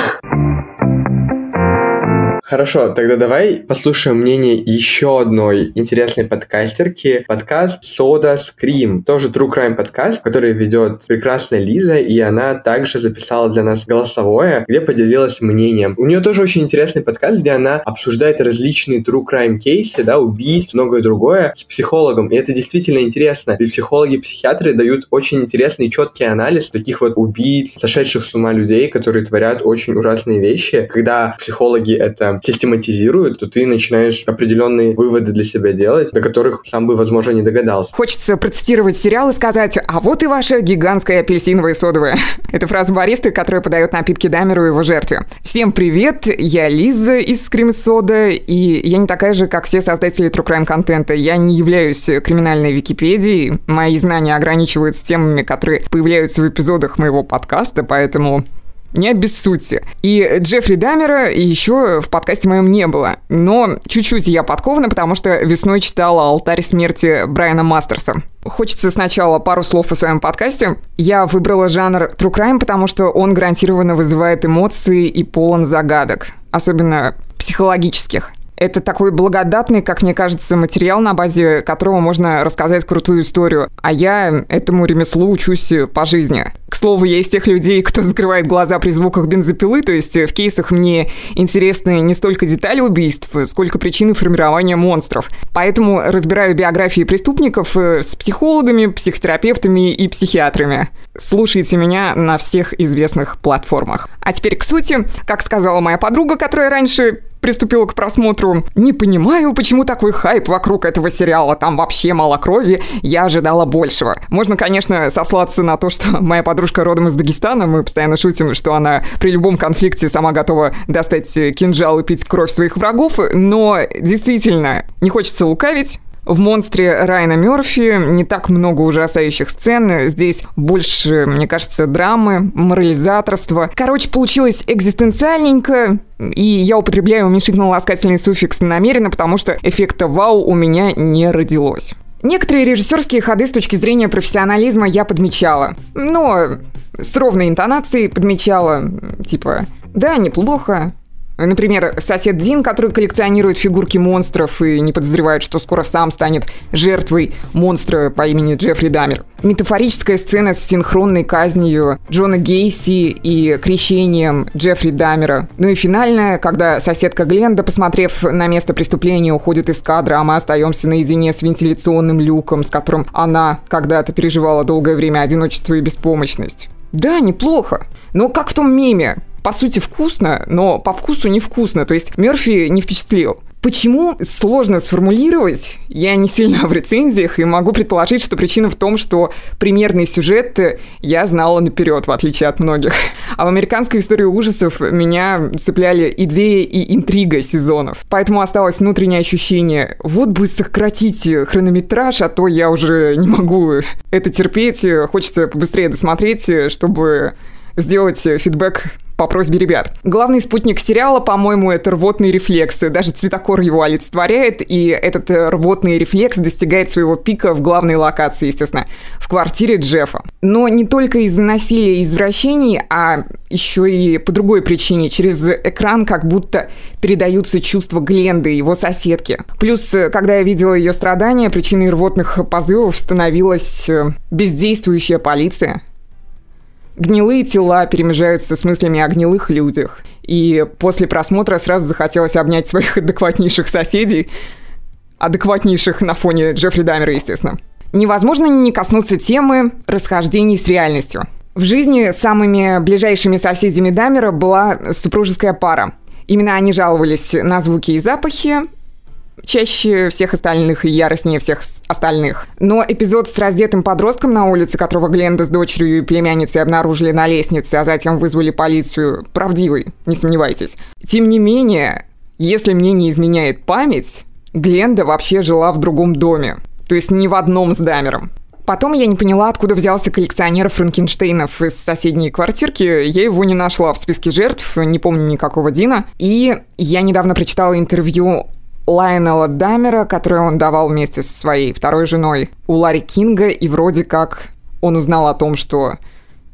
Хорошо, 2.54 2.90
тогда 2.90 3.16
давай 3.16 3.64
послушаем 3.68 4.18
мнение 4.18 4.54
еще 4.54 5.20
одной 5.20 5.72
интересной 5.74 6.26
подкастерки. 6.26 7.26
Подкаст 7.28 7.82
Soda 7.84 8.38
Scream. 8.38 9.02
Тоже 9.02 9.30
True 9.30 9.52
Crime 9.52 9.74
подкаст, 9.74 10.22
который 10.22 10.54
ведет 10.54 11.04
прекрасная 11.08 11.62
Лиза, 11.62 11.98
и 11.98 12.20
она 12.20 12.54
также 12.54 13.00
записала 13.00 13.50
для 13.50 13.64
нас 13.64 13.88
голосовое, 13.88 14.66
где 14.68 14.82
поделилась 14.82 15.42
мнением. 15.42 15.96
У 15.98 16.06
нее 16.06 16.20
тоже 16.20 16.44
очень 16.44 16.62
интересный 16.62 17.02
подкаст, 17.02 17.40
где 17.40 17.54
она 17.54 17.78
обсуждает 17.78 18.40
различные 18.40 19.02
True 19.02 19.24
Crime 19.28 19.58
кейсы, 19.58 20.04
да, 20.04 20.20
убийств, 20.20 20.76
многое 20.76 21.02
другое 21.02 21.54
с 21.56 21.64
психологом. 21.64 22.28
И 22.28 22.36
это 22.36 22.54
действительно 22.54 23.00
интересно. 23.00 23.56
Ведь 23.58 23.72
психологи 23.72 24.14
и 24.14 24.22
психиатры 24.22 24.74
дают 24.76 25.08
очень 25.10 25.42
интересный 25.42 25.90
четкий 25.90 26.26
анализ 26.26 26.70
таких 26.70 27.02
вот 27.02 27.14
убийц, 27.16 27.74
сошедших 27.80 28.24
с 28.24 28.36
ума 28.36 28.54
людей, 28.54 28.90
которые 28.90 29.26
творят 29.26 29.62
очень 29.64 29.96
ужасные 29.96 30.40
вещи. 30.40 30.88
Когда 30.88 31.36
психологи 31.40 31.96
это 31.96 32.42
систематизируют, 32.44 33.40
то 33.40 33.48
ты 33.48 33.66
начинаешь 33.66 34.24
определенные 34.26 34.94
выводы 34.94 35.32
для 35.32 35.44
себя 35.44 35.72
делать, 35.72 36.12
до 36.12 36.22
которых 36.22 36.64
сам 36.66 36.88
бы, 36.88 36.96
возможно, 36.96 37.32
не 37.32 37.42
догадался. 37.42 37.94
Хочется 37.94 38.38
процитировать 38.38 38.98
сериал 38.98 39.30
и 39.30 39.34
сказать, 39.34 39.80
а 39.88 40.00
вот 40.00 40.24
и 40.24 40.28
ваша 40.28 40.62
гигантская 40.62 41.22
апельсиновая 41.22 41.74
содовая. 41.74 42.18
Это 42.52 42.68
фраза 42.68 42.94
бариста, 42.94 43.32
которая 43.32 43.62
подает 43.62 43.94
напитки 43.94 44.28
Дамеру 44.28 44.66
и 44.66 44.68
его 44.68 44.84
жертве. 44.84 45.26
Всем 45.42 45.72
привет, 45.72 46.26
я 46.26 46.68
Лиза 46.70 47.18
из 47.18 47.46
Скрим 47.46 47.72
и 47.74 48.82
я 48.84 48.98
не 48.98 49.08
такая 49.08 49.34
же, 49.34 49.48
как 49.48 49.66
все 49.66 49.82
создатели 49.82 50.30
True 50.30 50.46
Crime 50.46 50.66
контента. 50.66 51.14
Я 51.14 51.38
не 51.38 51.56
являюсь 51.56 52.06
криминальной 52.24 52.74
Википедией, 52.74 53.60
мои 53.68 53.98
знания 53.98 54.36
ограничиваются 54.36 55.06
темами, 55.06 55.44
которые 55.44 55.84
появляются 55.90 56.42
в 56.42 56.50
эпизодах 56.50 56.98
моего 56.98 57.24
подкаста, 57.24 57.84
поэтому 57.84 58.46
не 58.94 59.10
обессудьте. 59.10 59.84
И 60.02 60.38
Джеффри 60.40 60.76
Дамера 60.76 61.32
еще 61.32 62.02
в 62.02 62.10
подкасте 62.10 62.48
моем 62.50 62.72
не 62.72 62.88
было. 62.88 63.18
Но 63.30 63.80
чуть-чуть 63.88 64.28
я 64.28 64.44
подкована, 64.44 64.90
потому 64.90 65.16
что 65.16 65.42
весной 65.44 65.80
читала 65.80 66.24
«Алтарь 66.24 66.62
смерти» 66.62 67.26
Брайана 67.28 67.64
Мастерса. 67.64 68.22
Хочется 68.44 68.92
сначала 68.92 69.40
пару 69.40 69.64
слов 69.64 69.92
о 69.92 69.96
своем 69.96 70.20
подкасте. 70.20 70.78
Я 70.98 71.26
выбрала 71.26 71.70
жанр 71.70 72.12
True 72.18 72.32
Crime, 72.32 72.60
потому 72.60 72.88
что 72.88 73.06
он 73.06 73.34
гарантированно 73.34 73.96
вызывает 73.96 74.46
эмоции 74.46 75.08
и 75.08 75.24
полон 75.24 75.66
загадок, 75.66 76.28
особенно 76.52 77.16
психологических. 77.38 78.32
Это 78.64 78.80
такой 78.80 79.12
благодатный, 79.12 79.82
как 79.82 80.04
мне 80.04 80.14
кажется, 80.14 80.56
материал, 80.56 81.02
на 81.02 81.14
базе 81.14 81.62
которого 81.64 82.00
можно 82.00 82.46
рассказать 82.46 82.86
крутую 82.86 83.24
историю. 83.24 83.70
А 83.82 83.92
я 83.92 84.46
этому 84.48 84.86
ремеслу 84.86 85.30
учусь 85.30 85.74
по 85.94 86.06
жизни. 86.06 86.46
К 86.70 86.76
слову, 86.76 87.04
я 87.04 87.20
из 87.20 87.28
тех 87.28 87.46
людей, 87.46 87.82
кто 87.82 88.02
закрывает 88.02 88.48
глаза 88.48 88.80
при 88.80 88.92
звуках 88.92 89.28
бензопилы, 89.28 89.82
то 89.82 89.92
есть 89.92 90.16
в 90.16 90.34
кейсах 90.34 90.72
мне 90.72 91.12
интересны 91.36 92.00
не 92.00 92.14
столько 92.14 92.46
детали 92.46 92.80
убийств, 92.80 93.36
сколько 93.48 93.80
причины 93.80 94.14
формирования 94.14 94.78
монстров. 94.78 95.30
Поэтому 95.54 96.00
разбираю 96.02 96.56
биографии 96.56 97.04
преступников 97.04 97.76
э, 97.76 98.02
с 98.02 98.16
психологами, 98.16 98.86
психотерапевтами 98.86 99.94
и 99.94 100.08
психиатрами. 100.08 100.88
Слушайте 101.18 101.76
меня 101.76 102.16
на 102.16 102.38
всех 102.38 102.80
известных 102.80 103.40
платформах. 103.40 104.08
А 104.22 104.32
теперь 104.32 104.56
к 104.56 104.64
сути. 104.64 105.06
Как 105.28 105.42
сказала 105.42 105.82
моя 105.82 105.98
подруга, 105.98 106.38
которая 106.38 106.70
раньше 106.70 107.24
приступила 107.44 107.86
к 107.86 107.94
просмотру. 107.94 108.64
Не 108.74 108.94
понимаю, 108.94 109.54
почему 109.54 109.84
такой 109.84 110.14
хайп 110.14 110.48
вокруг 110.48 110.86
этого 110.86 111.12
сериала. 111.12 111.56
Там 111.56 111.76
вообще 111.76 112.14
мало 112.14 112.38
крови. 112.38 112.82
Я 113.02 113.26
ожидала 113.26 113.66
большего. 113.66 114.16
Можно, 114.30 114.56
конечно, 114.56 115.10
сослаться 115.10 115.62
на 115.62 115.76
то, 115.78 115.90
что 115.90 116.08
моя 116.22 116.42
подружка 116.42 116.86
родом 116.86 117.08
из 117.08 117.14
Дагестана. 117.14 117.68
Мы 117.68 117.84
постоянно 117.84 118.16
шутим, 118.16 118.54
что 118.54 118.74
она 118.74 119.04
при 119.20 119.30
любом 119.30 119.58
конфликте 119.58 120.08
сама 120.08 120.32
готова 120.32 120.74
достать 120.88 121.32
кинжал 121.34 122.00
и 122.00 122.04
пить 122.04 122.24
кровь 122.24 122.50
своих 122.50 122.78
врагов. 122.78 123.20
Но 123.34 123.78
действительно, 124.00 124.86
не 125.02 125.10
хочется 125.10 125.46
лукавить. 125.46 126.00
В 126.26 126.40
«Монстре» 126.40 127.04
Райана 127.04 127.34
Мерфи 127.34 127.98
не 127.98 128.24
так 128.24 128.48
много 128.48 128.82
ужасающих 128.82 129.50
сцен. 129.50 130.08
Здесь 130.08 130.44
больше, 130.56 131.26
мне 131.26 131.48
кажется, 131.48 131.86
драмы, 131.86 132.52
морализаторства. 132.54 133.70
Короче, 133.76 134.10
получилось 134.10 134.64
экзистенциальненько. 134.68 136.00
И 136.20 136.44
я 136.44 136.78
употребляю 136.78 137.28
уменьшительно-ласкательный 137.28 138.18
суффикс 138.18 138.62
намеренно, 138.62 139.10
потому 139.10 139.36
что 139.36 139.58
эффекта 139.64 140.08
«вау» 140.08 140.46
у 140.46 140.54
меня 140.54 140.94
не 140.94 141.30
родилось. 141.30 141.94
Некоторые 142.22 142.64
режиссерские 142.64 143.22
ходы 143.22 143.46
с 143.46 143.52
точки 143.52 143.76
зрения 143.76 144.08
профессионализма 144.08 144.88
я 144.88 145.04
подмечала. 145.04 145.76
Но 145.94 146.60
с 146.98 147.14
ровной 147.18 147.50
интонацией 147.50 148.08
подмечала, 148.08 148.90
типа, 149.26 149.66
да, 149.94 150.16
неплохо, 150.16 150.94
Например, 151.38 151.96
сосед 151.98 152.38
Дин, 152.38 152.62
который 152.62 152.92
коллекционирует 152.92 153.58
фигурки 153.58 153.98
монстров 153.98 154.62
и 154.62 154.80
не 154.80 154.94
подозревает, 154.94 155.42
что 155.42 155.60
скоро 155.60 155.84
сам 155.84 156.12
станет 156.12 156.46
жертвой 156.72 157.34
монстра 157.54 158.10
по 158.12 158.28
имени 158.28 158.56
Джеффри 158.56 158.90
Дамер. 158.90 159.24
Метафорическая 159.42 160.18
сцена 160.18 160.54
с 160.54 160.60
синхронной 160.60 161.24
казнью 161.24 162.00
Джона 162.10 162.38
Гейси 162.38 163.10
и 163.10 163.58
крещением 163.58 164.48
Джеффри 164.56 164.92
Дамера. 164.92 165.50
Ну 165.58 165.68
и 165.68 165.76
финальная, 165.76 166.38
когда 166.38 166.80
соседка 166.80 167.26
Гленда, 167.26 167.64
посмотрев 167.64 168.24
на 168.24 168.48
место 168.48 168.74
преступления, 168.74 169.34
уходит 169.34 169.70
из 169.70 169.80
кадра, 169.80 170.20
а 170.20 170.24
мы 170.24 170.36
остаемся 170.36 170.88
наедине 170.88 171.34
с 171.34 171.42
вентиляционным 171.42 172.20
люком, 172.20 172.64
с 172.64 172.70
которым 172.70 173.06
она 173.12 173.60
когда-то 173.68 174.14
переживала 174.14 174.64
долгое 174.64 174.96
время 174.96 175.22
одиночество 175.22 175.74
и 175.74 175.82
беспомощность. 175.82 176.70
Да, 176.92 177.20
неплохо. 177.20 177.88
Но 178.14 178.30
как 178.30 178.50
в 178.50 178.54
том 178.54 178.72
меме, 178.72 179.18
по 179.44 179.52
сути 179.52 179.80
вкусно, 179.80 180.44
но 180.48 180.80
по 180.80 180.94
вкусу 180.94 181.28
невкусно. 181.28 181.86
То 181.86 181.94
есть 181.94 182.18
Мерфи 182.18 182.68
не 182.70 182.82
впечатлил. 182.82 183.42
Почему 183.62 184.18
сложно 184.22 184.82
сформулировать? 184.82 185.78
Я 185.88 186.18
не 186.18 186.28
сильно 186.28 186.68
в 186.68 186.74
рецензиях 186.74 187.40
и 187.40 187.46
могу 187.46 187.72
предположить, 187.72 188.22
что 188.22 188.36
причина 188.36 188.70
в 188.70 188.76
том, 188.76 188.98
что 188.98 189.32
примерный 189.58 190.06
сюжет 190.06 190.60
я 191.00 191.26
знала 191.26 191.62
наперед, 191.62 192.06
в 192.06 192.12
отличие 192.12 192.50
от 192.50 192.60
многих. 192.60 192.94
А 193.38 193.46
в 193.46 193.48
американской 193.48 194.02
истории 194.02 194.26
ужасов 194.26 194.82
меня 194.82 195.50
цепляли 195.62 196.14
идеи 196.18 196.64
и 196.64 196.94
интрига 196.94 197.42
сезонов. 197.42 198.04
Поэтому 198.10 198.42
осталось 198.42 198.80
внутреннее 198.80 199.22
ощущение, 199.22 199.96
вот 200.04 200.30
бы 200.30 200.48
сократить 200.48 201.26
хронометраж, 201.48 202.22
а 202.22 202.28
то 202.28 202.48
я 202.48 202.70
уже 202.70 203.16
не 203.16 203.30
могу 203.30 203.76
это 204.12 204.30
терпеть. 204.30 204.86
Хочется 205.10 205.48
побыстрее 205.48 205.88
досмотреть, 205.88 206.70
чтобы 206.70 207.32
сделать 207.78 208.20
фидбэк 208.20 208.92
по 209.18 209.28
просьбе 209.28 209.60
ребят. 209.60 209.94
Главный 210.04 210.42
спутник 210.42 210.80
сериала, 210.80 211.20
по-моему, 211.20 211.72
это 211.72 211.92
рвотный 211.92 212.32
рефлекс. 212.32 212.80
Даже 212.80 213.12
цветокор 213.12 213.62
его 213.62 213.82
олицетворяет, 213.82 214.62
и 214.68 214.88
этот 214.88 215.30
э, 215.30 215.50
рвотный 215.50 215.98
рефлекс 215.98 216.38
достигает 216.38 216.90
своего 216.90 217.16
пика 217.16 217.54
в 217.54 217.62
главной 217.62 217.96
локации, 217.96 218.48
естественно, 218.48 218.86
в 219.20 219.28
квартире 219.28 219.76
Джеффа. 219.76 220.24
Но 220.42 220.68
не 220.68 220.86
только 220.86 221.20
из-за 221.20 221.42
насилия 221.42 221.98
и 221.98 222.04
извращений, 222.04 222.82
а 222.90 223.24
еще 223.50 223.90
и 223.90 224.18
по 224.18 224.32
другой 224.32 224.62
причине. 224.62 225.10
Через 225.10 225.48
экран 225.48 226.06
как 226.06 226.26
будто 226.26 226.70
передаются 227.02 227.62
чувства 227.62 228.00
Гленды, 228.00 228.50
его 228.50 228.76
соседки. 228.76 229.40
Плюс, 229.60 229.94
э, 229.94 230.10
когда 230.10 230.38
я 230.38 230.44
видела 230.44 230.74
ее 230.74 230.92
страдания, 230.92 231.50
причиной 231.50 231.90
рвотных 231.90 232.40
позывов 232.50 232.98
становилась 232.98 233.88
э, 233.90 234.12
бездействующая 234.32 235.20
полиция. 235.20 235.84
Гнилые 236.96 237.44
тела 237.44 237.86
перемежаются 237.88 238.56
с 238.56 238.64
мыслями 238.64 239.00
о 239.00 239.08
гнилых 239.08 239.50
людях. 239.50 240.02
И 240.22 240.66
после 240.80 241.08
просмотра 241.08 241.58
сразу 241.58 241.86
захотелось 241.86 242.36
обнять 242.36 242.68
своих 242.68 242.98
адекватнейших 242.98 243.68
соседей, 243.68 244.30
адекватнейших 245.18 246.02
на 246.02 246.14
фоне 246.14 246.52
Джеффри 246.52 246.84
Дамера, 246.84 247.14
естественно. 247.14 247.58
Невозможно 247.94 248.46
не 248.48 248.72
коснуться 248.72 249.18
темы 249.18 249.72
расхождений 249.88 250.58
с 250.58 250.68
реальностью. 250.68 251.28
В 251.56 251.62
жизни 251.62 252.12
самыми 252.12 252.80
ближайшими 252.80 253.38
соседями 253.38 253.92
Дамера 253.92 254.32
была 254.32 254.80
супружеская 254.92 255.54
пара. 255.54 255.94
Именно 256.26 256.56
они 256.56 256.74
жаловались 256.74 257.34
на 257.34 257.62
звуки 257.62 257.92
и 257.92 258.00
запахи, 258.00 258.62
чаще 259.46 260.10
всех 260.10 260.34
остальных 260.34 260.86
и 260.86 260.90
яростнее 260.90 261.40
всех 261.40 261.62
остальных. 261.88 262.48
Но 262.60 262.84
эпизод 262.88 263.30
с 263.30 263.38
раздетым 263.38 263.84
подростком 263.84 264.34
на 264.34 264.46
улице, 264.46 264.78
которого 264.78 265.08
Гленда 265.08 265.46
с 265.46 265.50
дочерью 265.50 266.00
и 266.00 266.02
племянницей 266.02 266.62
обнаружили 266.62 267.12
на 267.12 267.28
лестнице, 267.28 267.76
а 267.76 267.86
затем 267.86 268.18
вызвали 268.18 268.52
полицию, 268.52 269.26
правдивый, 269.34 269.88
не 270.06 270.16
сомневайтесь. 270.16 270.78
Тем 271.08 271.30
не 271.30 271.40
менее, 271.40 272.06
если 272.38 272.74
мне 272.74 272.94
не 272.94 273.10
изменяет 273.10 273.66
память, 273.66 274.26
Гленда 274.54 275.06
вообще 275.06 275.42
жила 275.42 275.72
в 275.72 275.80
другом 275.80 276.16
доме. 276.16 276.58
То 276.88 276.96
есть 276.96 277.12
не 277.12 277.28
в 277.28 277.36
одном 277.36 277.74
с 277.74 277.78
Дамером. 277.78 278.32
Потом 278.66 278.94
я 278.94 279.08
не 279.08 279.16
поняла, 279.16 279.50
откуда 279.50 279.76
взялся 279.76 280.10
коллекционер 280.10 280.70
Франкенштейнов 280.70 281.62
из 281.62 281.76
соседней 281.76 282.32
квартирки. 282.32 282.84
Я 282.84 283.24
его 283.24 283.44
не 283.44 283.54
нашла 283.54 283.94
в 283.94 283.98
списке 283.98 284.32
жертв, 284.32 284.78
не 284.78 285.00
помню 285.00 285.28
никакого 285.28 285.70
Дина. 285.70 286.06
И 286.18 286.58
я 286.78 287.02
недавно 287.02 287.36
прочитала 287.36 287.78
интервью 287.78 288.48
Лайонела 288.86 289.48
Дамера, 289.48 290.06
которое 290.06 290.42
он 290.42 290.58
давал 290.58 290.90
вместе 290.90 291.24
со 291.24 291.34
своей 291.34 291.74
второй 291.74 292.06
женой 292.06 292.50
у 292.68 292.74
Ларри 292.74 293.02
Кинга, 293.02 293.50
и 293.50 293.68
вроде 293.68 294.04
как 294.04 294.50
он 294.82 294.96
узнал 294.96 295.28
о 295.28 295.34
том, 295.34 295.56
что 295.56 295.94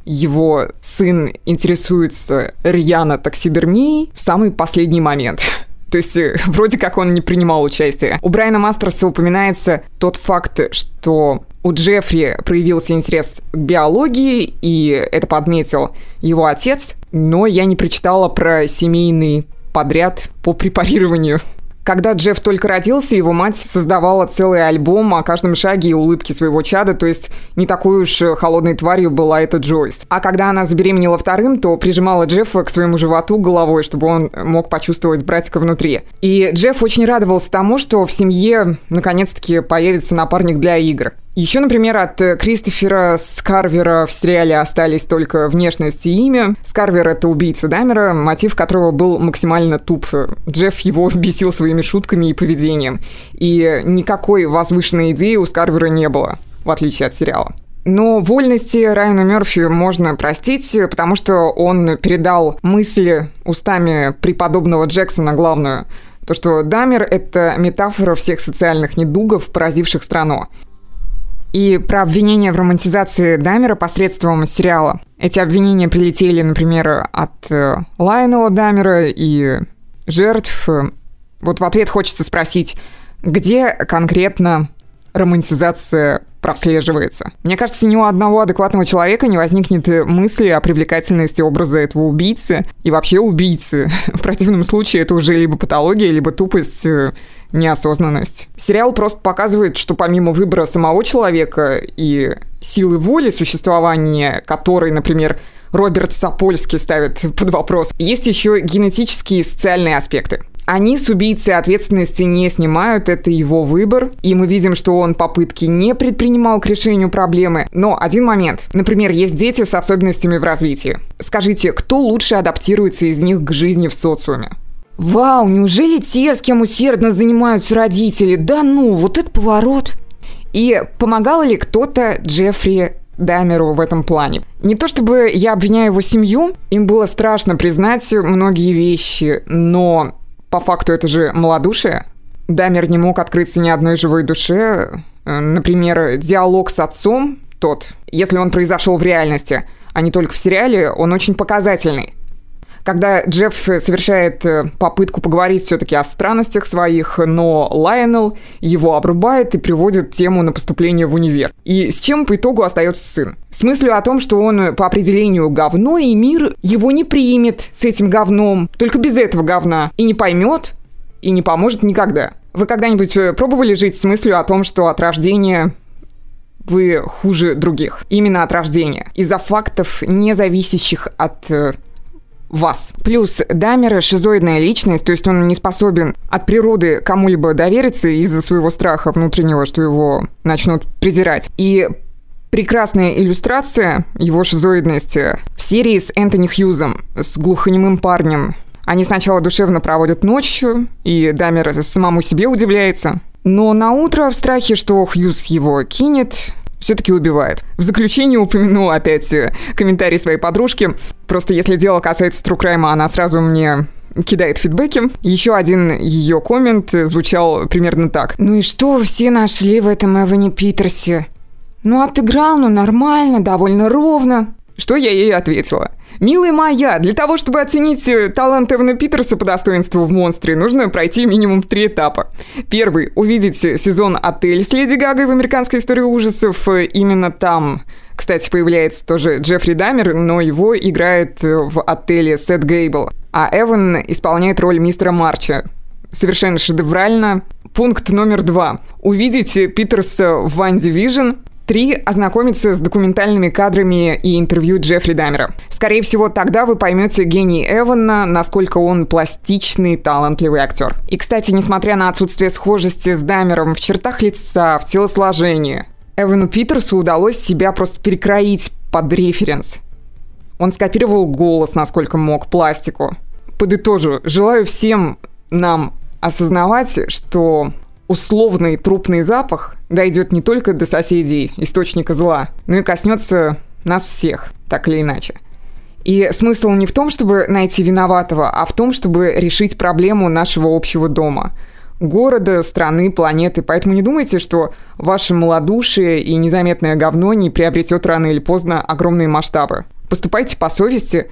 его 0.06 0.68
сын 0.82 1.32
интересуется 1.46 2.54
рьяно 2.64 3.18
таксидермией 3.18 4.12
в 4.14 4.22
самый 4.22 4.52
последний 4.52 5.02
момент. 5.02 5.42
То 5.92 5.98
есть 5.98 6.16
э, 6.18 6.36
вроде 6.48 6.78
как 6.78 6.98
он 6.98 7.14
не 7.14 7.22
принимал 7.22 7.64
участия. 7.64 8.20
У 8.22 8.30
Брайана 8.30 8.60
Мастерса 8.60 9.08
упоминается 9.08 9.84
тот 9.98 10.16
факт, 10.16 10.74
что 10.74 11.44
у 11.64 11.74
Джеффри 11.74 12.40
проявился 12.46 12.94
интерес 12.94 13.32
к 13.52 13.58
биологии, 13.58 14.54
и 14.62 14.90
это 15.12 15.28
подметил 15.28 15.96
его 16.22 16.46
отец, 16.46 16.96
но 17.12 17.46
я 17.46 17.66
не 17.66 17.76
прочитала 17.76 18.30
про 18.30 18.68
семейный 18.68 19.48
подряд 19.74 20.30
по 20.44 20.54
препарированию 20.54 21.40
когда 21.90 22.12
Джефф 22.14 22.40
только 22.40 22.68
родился, 22.68 23.16
его 23.16 23.34
мать 23.34 23.58
создавала 23.58 24.28
целый 24.28 24.64
альбом 24.64 25.16
о 25.16 25.24
каждом 25.24 25.56
шаге 25.56 25.90
и 25.90 25.94
улыбке 25.94 26.36
своего 26.36 26.62
чада, 26.62 26.94
то 26.94 27.08
есть 27.08 27.32
не 27.56 27.66
такой 27.66 28.04
уж 28.04 28.22
холодной 28.38 28.76
тварью 28.76 29.10
была 29.10 29.42
эта 29.42 29.58
Джойс. 29.58 30.04
А 30.08 30.20
когда 30.20 30.52
она 30.52 30.68
забеременела 30.68 31.18
вторым, 31.18 31.60
то 31.60 31.76
прижимала 31.78 32.26
Джеффа 32.26 32.64
к 32.64 32.70
своему 32.70 33.00
животу 33.00 33.40
головой, 33.40 33.82
чтобы 33.82 34.06
он 34.06 34.30
мог 34.36 34.70
почувствовать 34.70 35.24
братика 35.24 35.60
внутри. 35.60 36.02
И 36.22 36.52
Джефф 36.54 36.84
очень 36.84 37.08
радовался 37.08 37.50
тому, 37.50 37.80
что 37.80 38.06
в 38.06 38.12
семье 38.12 38.78
наконец-таки 38.90 39.62
появится 39.62 40.14
напарник 40.14 40.60
для 40.60 40.78
игр. 40.78 41.14
Еще, 41.40 41.62
например, 41.62 41.96
от 41.96 42.22
Кристофера 42.38 43.18
Скарвера 43.18 44.06
в 44.06 44.12
сериале 44.12 44.60
остались 44.60 45.04
только 45.04 45.48
внешность 45.48 46.06
и 46.06 46.12
имя. 46.12 46.56
Скарвер— 46.66 47.08
это 47.08 47.30
убийца 47.30 47.70
Дамера, 47.70 48.14
мотив 48.14 48.58
которого 48.58 48.92
был 48.92 49.20
максимально 49.20 49.80
туп. 49.80 50.06
Джефф 50.50 50.78
его 50.82 51.10
бесил 51.16 51.54
своими 51.54 51.82
шутками 51.82 52.30
и 52.30 52.34
поведением. 52.34 53.00
И 53.32 53.82
никакой 53.86 54.48
возвышенной 54.48 55.12
идеи 55.12 55.38
у 55.38 55.46
Скарвера 55.46 55.86
не 55.86 56.10
было, 56.10 56.40
в 56.66 56.72
отличие 56.72 57.08
от 57.08 57.16
сериала. 57.16 57.54
Но 57.86 58.20
вольности 58.20 58.84
Райану 58.84 59.24
Мерфи 59.24 59.62
можно 59.62 60.16
простить, 60.16 60.78
потому 60.92 61.16
что 61.16 61.52
он 61.52 61.96
передал 62.00 62.60
мысли 62.64 63.30
устами 63.46 64.14
преподобного 64.20 64.88
Джексона 64.88 65.32
главную, 65.32 65.86
то, 66.28 66.34
что 66.34 66.64
Дамер— 66.64 67.02
это 67.10 67.56
метафора 67.58 68.14
всех 68.16 68.42
социальных 68.42 68.98
недугов, 68.98 69.48
поразивших 69.54 70.04
страну. 70.04 70.48
И 71.52 71.78
про 71.80 72.04
обвинения 72.04 72.52
в 72.52 72.56
романтизации 72.56 73.38
Дамера 73.38 73.76
посредством 73.76 74.46
сериала. 74.46 75.02
Эти 75.18 75.40
обвинения 75.40 75.88
прилетели, 75.88 76.42
например, 76.42 77.08
от 77.12 77.52
э, 77.52 77.78
Лайнела 77.98 78.50
Дамера 78.50 79.08
и 79.08 79.60
жертв. 80.06 80.70
Вот 81.42 81.60
в 81.60 81.64
ответ 81.64 81.90
хочется 81.90 82.24
спросить, 82.24 82.78
где 83.24 83.72
конкретно 83.72 84.70
романтизация 85.14 86.22
прослеживается. 86.42 87.32
Мне 87.44 87.58
кажется, 87.58 87.86
ни 87.86 87.96
у 87.96 88.04
одного 88.04 88.42
адекватного 88.42 88.86
человека 88.86 89.28
не 89.28 89.38
возникнет 89.38 89.88
мысли 90.06 90.48
о 90.48 90.62
привлекательности 90.62 91.42
образа 91.42 91.80
этого 91.80 92.04
убийцы 92.04 92.66
и 92.84 92.92
вообще 92.92 93.20
убийцы. 93.20 93.90
В 94.08 94.22
противном 94.22 94.64
случае 94.64 95.02
это 95.02 95.16
уже 95.16 95.36
либо 95.36 95.58
патология, 95.58 96.12
либо 96.12 96.32
тупость, 96.32 96.86
э, 96.86 97.14
неосознанность. 97.52 98.48
Сериал 98.58 98.94
просто 98.94 99.20
показывает, 99.20 99.78
что 99.78 99.96
помимо 99.96 100.32
выбора 100.32 100.66
самого 100.66 101.04
человека 101.04 101.78
и 101.78 102.36
силы 102.62 102.98
воли 102.98 103.30
существования, 103.30 104.44
которой, 104.46 104.92
например, 104.92 105.40
Роберт 105.72 106.14
Сапольский 106.14 106.80
ставит 106.80 107.22
под 107.36 107.52
вопрос, 107.52 107.92
есть 107.98 108.28
еще 108.28 108.60
генетические 108.60 109.42
и 109.42 109.44
социальные 109.44 109.98
аспекты. 109.98 110.42
Они 110.72 111.00
с 111.00 111.10
убийцей 111.10 111.56
ответственности 111.56 112.22
не 112.22 112.48
снимают, 112.48 113.10
это 113.10 113.32
его 113.32 113.64
выбор, 113.64 114.12
и 114.22 114.36
мы 114.36 114.46
видим, 114.46 114.76
что 114.76 115.00
он 115.00 115.16
попытки 115.16 115.66
не 115.66 115.96
предпринимал 115.96 116.60
к 116.60 116.68
решению 116.68 117.10
проблемы. 117.10 117.66
Но 117.72 117.98
один 118.00 118.26
момент. 118.26 118.68
Например, 118.74 119.10
есть 119.10 119.36
дети 119.36 119.64
с 119.64 119.74
особенностями 119.74 120.38
в 120.38 120.44
развитии. 120.44 121.00
Скажите, 121.18 121.72
кто 121.72 121.98
лучше 122.00 122.36
адаптируется 122.36 123.08
из 123.08 123.18
них 123.18 123.44
к 123.44 123.52
жизни 123.52 123.88
в 123.88 123.94
социуме? 123.94 124.52
Вау, 125.00 125.48
неужели 125.48 126.00
те, 126.00 126.36
с 126.36 126.42
кем 126.42 126.62
усердно 126.62 127.14
занимаются 127.14 127.74
родители? 127.74 128.36
Да 128.36 128.64
ну, 128.64 128.94
вот 128.94 129.18
это 129.18 129.30
поворот. 129.30 129.94
И 130.52 130.84
помогал 130.98 131.42
ли 131.42 131.56
кто-то 131.56 132.20
Джеффри 132.22 132.98
Дамеру 133.18 133.74
в 133.74 133.80
этом 133.80 134.04
плане. 134.04 134.44
Не 134.62 134.76
то 134.76 134.90
чтобы 134.90 135.32
я 135.34 135.54
обвиняю 135.54 135.92
его 135.92 136.02
семью, 136.02 136.54
им 136.70 136.86
было 136.86 137.06
страшно 137.06 137.56
признать 137.56 138.12
многие 138.12 138.74
вещи, 138.74 139.42
но 139.46 140.20
по 140.50 140.60
факту 140.60 140.92
это 140.92 141.08
же 141.08 141.32
малодушие. 141.34 142.06
Дамер 142.50 142.90
не 142.90 142.98
мог 142.98 143.20
открыться 143.20 143.62
ни 143.62 143.70
одной 143.70 143.96
живой 143.96 144.24
душе. 144.24 145.04
Э, 145.24 145.40
например, 145.40 146.18
диалог 146.18 146.70
с 146.70 146.80
отцом, 146.80 147.40
тот, 147.60 147.88
если 148.12 148.38
он 148.38 148.52
произошел 148.52 148.98
в 148.98 149.04
реальности, 149.04 149.64
а 149.94 150.02
не 150.02 150.12
только 150.12 150.34
в 150.34 150.38
сериале, 150.38 150.92
он 150.92 151.14
очень 151.14 151.36
показательный. 151.36 152.16
Когда 152.84 153.24
Джефф 153.24 153.56
совершает 153.56 154.46
э, 154.46 154.72
попытку 154.80 155.22
поговорить 155.22 155.66
все-таки 155.66 155.96
о 155.96 156.04
странностях 156.04 156.66
своих, 156.66 157.18
но 157.18 157.68
Лайонел 157.72 158.38
его 158.62 158.96
обрубает 158.96 159.56
и 159.56 159.60
приводит 159.60 160.12
тему 160.12 160.44
на 160.44 160.52
поступление 160.52 161.08
в 161.08 161.14
универ. 161.14 161.52
И 161.64 161.92
с 161.92 162.00
чем 162.00 162.26
по 162.26 162.36
итогу 162.36 162.64
остается 162.64 163.06
сын? 163.06 163.38
С 163.50 163.64
мыслью 163.64 163.98
о 163.98 164.02
том, 164.02 164.20
что 164.20 164.40
он 164.40 164.76
по 164.76 164.86
определению 164.86 165.50
говно, 165.50 165.98
и 165.98 166.14
мир 166.16 166.56
его 166.62 166.92
не 166.92 167.04
примет 167.04 167.70
с 167.74 167.86
этим 167.86 168.10
говном, 168.10 168.70
только 168.78 168.98
без 168.98 169.18
этого 169.18 169.44
говна, 169.44 169.92
и 169.98 170.04
не 170.04 170.14
поймет, 170.14 170.74
и 171.22 171.32
не 171.32 171.42
поможет 171.42 171.84
никогда. 171.84 172.34
Вы 172.54 172.66
когда-нибудь 172.66 173.16
э, 173.18 173.34
пробовали 173.34 173.74
жить 173.74 173.98
с 173.98 174.04
мыслью 174.04 174.40
о 174.40 174.44
том, 174.44 174.64
что 174.64 174.88
от 174.88 175.00
рождения 175.00 175.74
вы 176.66 177.02
хуже 177.02 177.56
других? 177.56 178.06
Именно 178.10 178.44
от 178.44 178.52
рождения. 178.52 179.12
Из-за 179.16 179.38
фактов, 179.38 180.02
не 180.02 180.34
зависящих 180.34 181.08
от 181.18 181.50
э, 181.52 181.74
вас. 182.50 182.92
Плюс 183.04 183.42
Дамер 183.48 184.02
шизоидная 184.02 184.60
личность, 184.60 185.06
то 185.06 185.12
есть 185.12 185.28
он 185.28 185.48
не 185.48 185.56
способен 185.56 186.16
от 186.30 186.46
природы 186.46 187.02
кому-либо 187.02 187.54
довериться 187.54 188.10
из-за 188.10 188.42
своего 188.42 188.70
страха 188.70 189.12
внутреннего, 189.12 189.66
что 189.66 189.82
его 189.82 190.28
начнут 190.44 190.86
презирать. 191.00 191.50
И 191.58 191.88
прекрасная 192.50 193.14
иллюстрация 193.14 194.06
его 194.18 194.44
шизоидности 194.44 195.38
в 195.56 195.62
серии 195.62 196.00
с 196.00 196.12
Энтони 196.16 196.48
Хьюзом, 196.48 197.06
с 197.16 197.38
глухонемым 197.38 197.98
парнем. 197.98 198.56
Они 198.86 199.04
сначала 199.04 199.40
душевно 199.40 199.82
проводят 199.82 200.24
ночью, 200.24 200.88
и 201.04 201.32
Дамер 201.32 201.72
самому 201.84 202.22
себе 202.22 202.48
удивляется. 202.48 203.22
Но 203.44 203.72
на 203.74 203.92
утро 203.92 204.30
в 204.30 204.36
страхе, 204.36 204.76
что 204.76 205.06
Хьюз 205.06 205.46
его 205.46 205.84
кинет, 205.84 206.54
все-таки 206.80 207.12
убивает. 207.12 207.64
В 207.78 207.82
заключение 207.82 208.40
упомяну 208.40 208.90
опять 208.90 209.32
э, 209.34 209.54
комментарий 209.76 210.18
своей 210.18 210.38
подружки. 210.38 210.90
Просто 211.28 211.54
если 211.54 211.76
дело 211.76 212.00
касается 212.00 212.44
True 212.44 212.58
Crime, 212.58 212.92
она 212.92 213.08
сразу 213.08 213.42
мне 213.42 213.88
кидает 214.26 214.58
фидбэки. 214.58 215.04
Еще 215.22 215.56
один 215.56 215.92
ее 215.92 216.42
коммент 216.42 216.92
звучал 216.92 217.68
примерно 217.68 218.10
так. 218.10 218.36
«Ну 218.38 218.56
и 218.56 218.62
что 218.62 218.94
вы 218.94 219.04
все 219.04 219.30
нашли 219.30 219.82
в 219.82 219.88
этом 219.88 220.22
Эване 220.22 220.52
Питерсе? 220.52 221.28
Ну 221.84 222.02
отыграл, 222.02 222.58
ну 222.58 222.70
нормально, 222.70 223.42
довольно 223.42 223.90
ровно». 223.90 224.56
Что 224.80 224.96
я 224.96 225.12
ей 225.12 225.34
ответила? 225.34 225.92
«Милая 226.22 226.54
моя, 226.54 227.00
для 227.00 227.14
того, 227.14 227.36
чтобы 227.36 227.60
оценить 227.60 228.08
э, 228.08 228.30
талант 228.30 228.72
Эвана 228.72 228.94
Питерса 228.94 229.36
по 229.36 229.46
достоинству 229.46 230.06
в 230.06 230.12
«Монстре», 230.12 230.56
нужно 230.56 230.88
пройти 230.90 231.26
минимум 231.26 231.62
три 231.62 231.88
этапа. 231.88 232.32
Первый– 232.70 233.12
увидеть 233.16 233.58
сезон 233.58 234.18
«Отель» 234.22 234.64
с 234.64 234.72
Леди 234.72 234.96
Гагой 234.96 235.26
в 235.26 235.32
«Американской 235.32 235.80
истории 235.80 236.02
ужасов». 236.02 236.68
Именно 236.68 237.30
там 237.30 237.84
кстати, 238.16 238.50
появляется 238.50 239.06
тоже 239.06 239.38
Джеффри 239.40 239.74
Дамер, 239.74 240.14
но 240.14 240.42
его 240.42 240.78
играет 240.78 241.42
э, 241.44 241.58
в 241.58 241.82
отеле 241.82 242.38
Сет 242.38 242.66
Гейбл. 242.66 243.12
А 243.32 243.50
Эван 243.52 243.98
исполняет 244.08 244.60
роль 244.60 244.80
мистера 244.80 245.12
Марча. 245.12 245.70
Совершенно 246.12 246.58
шедеврально. 246.58 247.44
Пункт 247.74 248.10
номер 248.10 248.42
два. 248.42 248.82
Увидеть 249.02 249.54
Питерса 249.74 250.36
в 250.36 250.56
«Ван 250.56 250.80
Division 250.80 251.38
Три– 251.70 251.94
ознакомиться 252.06 252.74
с 252.74 252.80
документальными 252.80 253.50
кадрами 253.50 254.16
и 254.16 254.40
интервью 254.40 254.80
Джеффри 254.80 255.14
Дамера. 255.14 255.54
Скорее 255.70 256.02
всего, 256.02 256.28
тогда 256.28 256.66
вы 256.66 256.76
поймете 256.76 257.26
гений 257.26 257.64
Эвана, 257.64 258.26
насколько 258.26 258.80
он 258.80 259.06
пластичный, 259.06 259.96
талантливый 259.96 260.62
актер. 260.62 260.96
И, 261.08 261.16
кстати, 261.16 261.52
несмотря 261.52 261.96
на 261.96 262.10
отсутствие 262.10 262.50
схожести 262.50 263.14
с 263.14 263.22
Дамером 263.22 263.76
в 263.76 263.80
чертах 263.80 264.24
лица, 264.24 264.80
в 264.80 264.88
телосложении, 264.88 265.86
Эвану 266.18 266.48
Питерсу 266.48 266.98
удалось 266.98 267.38
себя 267.38 267.72
просто 267.72 268.02
перекроить 268.02 268.72
под 268.92 269.14
референс. 269.14 269.76
Он 270.58 270.72
скопировал 270.72 271.28
голос, 271.28 271.76
насколько 271.76 272.18
мог, 272.18 272.48
пластику. 272.48 273.16
Подытожу, 273.60 274.22
желаю 274.24 274.66
всем 274.66 275.20
нам 275.52 275.94
осознавать, 276.20 277.12
что 277.12 277.74
условный 278.10 278.76
трупный 278.76 279.22
запах 279.22 279.76
дойдет 279.88 280.34
не 280.34 280.42
только 280.42 280.74
до 280.74 280.86
соседей, 280.86 281.54
источника 281.56 282.14
зла, 282.14 282.50
но 282.68 282.78
и 282.78 282.84
коснется 282.84 283.58
нас 283.86 284.04
всех, 284.04 284.52
так 284.68 284.90
или 284.90 285.02
иначе. 285.02 285.36
И 286.04 286.30
смысл 286.32 286.72
не 286.72 286.88
в 286.88 286.92
том, 286.92 287.10
чтобы 287.10 287.46
найти 287.48 287.84
виноватого, 287.84 288.50
а 288.50 288.66
в 288.66 288.74
том, 288.74 288.94
чтобы 288.94 289.34
решить 289.36 289.78
проблему 289.78 290.28
нашего 290.28 290.76
общего 290.76 291.08
дома 291.08 291.54
города, 292.00 292.64
страны, 292.64 293.12
планеты. 293.12 293.62
Поэтому 293.62 293.94
не 293.94 294.02
думайте, 294.02 294.40
что 294.40 294.74
ваше 294.98 295.34
малодушие 295.34 296.22
и 296.22 296.36
незаметное 296.36 296.96
говно 296.96 297.34
не 297.34 297.50
приобретет 297.50 298.06
рано 298.06 298.28
или 298.28 298.40
поздно 298.40 298.82
огромные 298.82 299.28
масштабы. 299.28 299.86
Поступайте 300.10 300.58
по 300.58 300.70
совести 300.70 301.30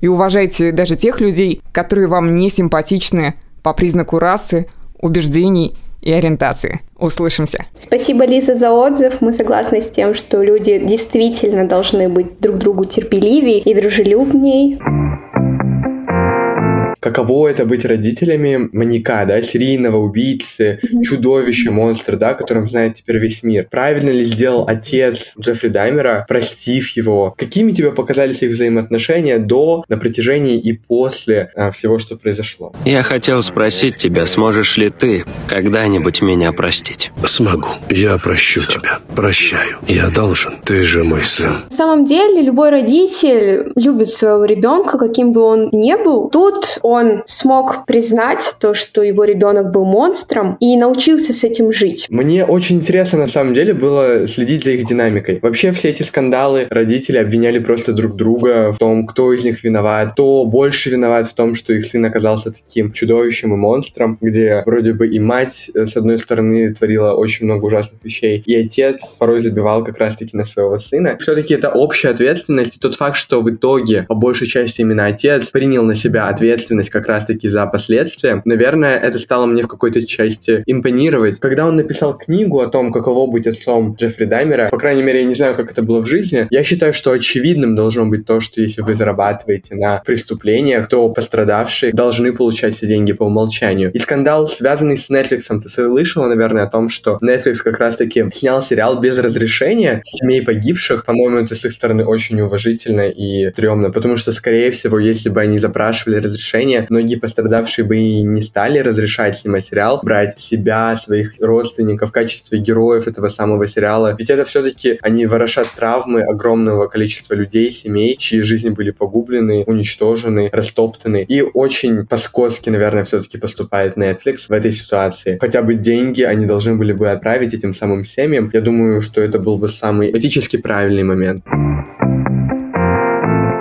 и 0.00 0.08
уважайте 0.08 0.72
даже 0.72 0.96
тех 0.96 1.20
людей, 1.20 1.62
которые 1.72 2.08
вам 2.08 2.34
не 2.34 2.48
симпатичны 2.48 3.34
по 3.62 3.74
признаку 3.74 4.18
расы, 4.18 4.68
убеждений 4.98 5.76
и 6.06 6.12
ориентации. 6.12 6.80
Услышимся. 6.98 7.66
Спасибо, 7.76 8.24
Лиза, 8.24 8.54
за 8.54 8.70
отзыв. 8.70 9.20
Мы 9.20 9.32
согласны 9.32 9.82
с 9.82 9.90
тем, 9.90 10.14
что 10.14 10.40
люди 10.40 10.78
действительно 10.78 11.66
должны 11.66 12.08
быть 12.08 12.38
друг 12.38 12.58
другу 12.58 12.84
терпеливее 12.84 13.58
и 13.58 13.74
дружелюбней 13.74 14.78
каково 17.06 17.48
это 17.48 17.64
быть 17.64 17.84
родителями 17.84 18.68
маньяка, 18.72 19.24
да, 19.26 19.40
серийного 19.40 19.98
убийцы, 19.98 20.80
mm-hmm. 20.82 21.02
чудовища, 21.02 21.70
монстра, 21.70 22.16
да, 22.16 22.34
которым 22.34 22.66
знает 22.66 22.94
теперь 22.94 23.18
весь 23.18 23.44
мир. 23.44 23.68
Правильно 23.70 24.10
ли 24.10 24.24
сделал 24.24 24.64
отец 24.66 25.34
Джеффри 25.38 25.68
Даймера, 25.68 26.24
простив 26.28 26.88
его? 26.96 27.32
Какими 27.38 27.70
тебе 27.70 27.92
показались 27.92 28.42
их 28.42 28.50
взаимоотношения 28.50 29.38
до, 29.38 29.84
на 29.88 29.98
протяжении 29.98 30.58
и 30.58 30.72
после 30.72 31.50
а, 31.54 31.70
всего, 31.70 32.00
что 32.00 32.16
произошло? 32.16 32.72
Я 32.84 33.04
хотел 33.04 33.40
спросить 33.40 33.96
тебя, 33.96 34.26
сможешь 34.26 34.76
ли 34.76 34.90
ты 34.90 35.24
когда-нибудь 35.46 36.22
меня 36.22 36.50
простить? 36.50 37.12
Смогу. 37.24 37.68
Я 37.88 38.18
прощу 38.18 38.62
тебя. 38.62 38.98
Прощаю. 39.14 39.78
Я 39.86 40.10
должен. 40.10 40.56
Ты 40.64 40.82
же 40.82 41.04
мой 41.04 41.22
сын. 41.22 41.66
На 41.70 41.76
самом 41.76 42.04
деле, 42.04 42.42
любой 42.42 42.70
родитель 42.70 43.70
любит 43.76 44.10
своего 44.10 44.44
ребенка, 44.44 44.98
каким 44.98 45.32
бы 45.32 45.42
он 45.42 45.68
ни 45.70 45.94
был. 45.94 46.28
Тут 46.30 46.78
он 46.82 46.95
он 46.96 47.22
смог 47.26 47.86
признать 47.86 48.56
то, 48.58 48.74
что 48.74 49.02
его 49.02 49.24
ребенок 49.24 49.70
был 49.70 49.84
монстром 49.84 50.56
и 50.60 50.76
научился 50.76 51.32
с 51.32 51.44
этим 51.44 51.72
жить. 51.72 52.06
Мне 52.08 52.44
очень 52.44 52.76
интересно 52.76 53.18
на 53.18 53.26
самом 53.26 53.54
деле 53.54 53.74
было 53.74 54.26
следить 54.26 54.64
за 54.64 54.70
их 54.72 54.84
динамикой. 54.84 55.38
Вообще 55.42 55.72
все 55.72 55.90
эти 55.90 56.02
скандалы 56.02 56.66
родители 56.70 57.18
обвиняли 57.18 57.58
просто 57.58 57.92
друг 57.92 58.16
друга 58.16 58.72
в 58.72 58.78
том, 58.78 59.06
кто 59.06 59.32
из 59.32 59.44
них 59.44 59.62
виноват, 59.62 60.12
кто 60.12 60.44
больше 60.44 60.90
виноват 60.90 61.26
в 61.26 61.34
том, 61.34 61.54
что 61.54 61.72
их 61.72 61.84
сын 61.84 62.04
оказался 62.04 62.50
таким 62.50 62.92
чудовищем 62.92 63.52
и 63.52 63.56
монстром, 63.56 64.18
где 64.20 64.62
вроде 64.64 64.92
бы 64.92 65.06
и 65.08 65.18
мать 65.18 65.70
э, 65.74 65.86
с 65.86 65.96
одной 65.96 66.18
стороны 66.18 66.72
творила 66.72 67.12
очень 67.12 67.46
много 67.46 67.66
ужасных 67.66 68.02
вещей, 68.04 68.42
и 68.46 68.54
отец 68.54 69.16
порой 69.18 69.42
забивал 69.42 69.84
как 69.84 69.98
раз-таки 69.98 70.36
на 70.36 70.44
своего 70.44 70.78
сына. 70.78 71.16
Все-таки 71.20 71.54
это 71.54 71.70
общая 71.70 72.10
ответственность, 72.10 72.76
и 72.76 72.80
тот 72.80 72.94
факт, 72.94 73.16
что 73.16 73.40
в 73.40 73.50
итоге 73.50 74.04
по 74.08 74.14
большей 74.14 74.46
части 74.46 74.80
именно 74.80 75.06
отец 75.06 75.50
принял 75.50 75.82
на 75.82 75.94
себя 75.94 76.28
ответственность 76.28 76.75
как 76.84 77.06
раз-таки 77.06 77.48
за 77.48 77.66
последствия, 77.66 78.42
наверное, 78.44 78.98
это 78.98 79.18
стало 79.18 79.46
мне 79.46 79.62
в 79.62 79.68
какой-то 79.68 80.04
части 80.06 80.62
импонировать. 80.66 81.38
Когда 81.40 81.66
он 81.66 81.76
написал 81.76 82.16
книгу 82.16 82.60
о 82.60 82.68
том, 82.68 82.92
каково 82.92 83.30
быть 83.30 83.46
отцом 83.46 83.94
Джеффри 83.94 84.24
Даймера, 84.24 84.68
по 84.70 84.78
крайней 84.78 85.02
мере, 85.02 85.20
я 85.20 85.26
не 85.26 85.34
знаю, 85.34 85.54
как 85.54 85.70
это 85.70 85.82
было 85.82 86.00
в 86.00 86.06
жизни, 86.06 86.46
я 86.50 86.64
считаю, 86.64 86.92
что 86.92 87.12
очевидным 87.12 87.74
должно 87.74 88.06
быть 88.06 88.24
то, 88.26 88.40
что 88.40 88.60
если 88.60 88.82
вы 88.82 88.94
зарабатываете 88.94 89.74
на 89.74 90.02
преступлениях, 90.04 90.88
то 90.88 91.08
пострадавшие 91.08 91.92
должны 91.92 92.32
получать 92.32 92.74
все 92.74 92.86
деньги 92.86 93.12
по 93.12 93.24
умолчанию. 93.24 93.90
И 93.92 93.98
скандал, 93.98 94.48
связанный 94.48 94.96
с 94.96 95.10
Netflix, 95.10 95.60
ты 95.60 95.68
слышала, 95.68 96.26
наверное, 96.26 96.64
о 96.64 96.70
том, 96.70 96.88
что 96.88 97.18
Netflix 97.22 97.56
как 97.56 97.78
раз-таки 97.78 98.24
снял 98.34 98.62
сериал 98.62 99.00
без 99.00 99.18
разрешения 99.18 100.00
семей 100.04 100.42
погибших. 100.42 101.04
По-моему, 101.04 101.38
это 101.38 101.54
с 101.54 101.64
их 101.64 101.72
стороны 101.72 102.04
очень 102.04 102.40
уважительно 102.40 103.08
и 103.08 103.50
стрёмно, 103.50 103.90
потому 103.90 104.16
что, 104.16 104.32
скорее 104.32 104.70
всего, 104.70 104.98
если 104.98 105.28
бы 105.28 105.40
они 105.40 105.58
запрашивали 105.58 106.16
разрешение, 106.16 106.65
многие 106.88 107.16
пострадавшие 107.16 107.84
бы 107.84 107.96
и 107.96 108.22
не 108.22 108.40
стали 108.40 108.78
разрешать 108.78 109.36
снимать 109.36 109.66
сериал, 109.66 110.00
брать 110.02 110.38
себя, 110.38 110.96
своих 110.96 111.34
родственников 111.40 112.10
в 112.10 112.12
качестве 112.12 112.58
героев 112.58 113.06
этого 113.06 113.28
самого 113.28 113.66
сериала. 113.66 114.14
Ведь 114.18 114.30
это 114.30 114.44
все-таки 114.44 114.98
они 115.02 115.26
ворошат 115.26 115.68
травмы 115.74 116.22
огромного 116.22 116.86
количества 116.86 117.34
людей, 117.34 117.70
семей, 117.70 118.16
чьи 118.16 118.40
жизни 118.42 118.70
были 118.70 118.90
погублены, 118.90 119.64
уничтожены, 119.66 120.50
растоптаны. 120.52 121.24
И 121.28 121.42
очень 121.42 122.06
по-скотски, 122.06 122.70
наверное, 122.70 123.04
все-таки 123.04 123.38
поступает 123.38 123.96
Netflix 123.96 124.46
в 124.48 124.52
этой 124.52 124.72
ситуации. 124.72 125.38
Хотя 125.40 125.62
бы 125.62 125.74
деньги 125.74 126.22
они 126.22 126.46
должны 126.46 126.74
были 126.74 126.92
бы 126.92 127.10
отправить 127.10 127.54
этим 127.54 127.74
самым 127.74 128.04
семьям. 128.04 128.50
Я 128.52 128.60
думаю, 128.60 129.00
что 129.00 129.20
это 129.20 129.38
был 129.38 129.58
бы 129.58 129.68
самый 129.68 130.10
этически 130.16 130.56
правильный 130.56 131.04
момент. 131.04 131.44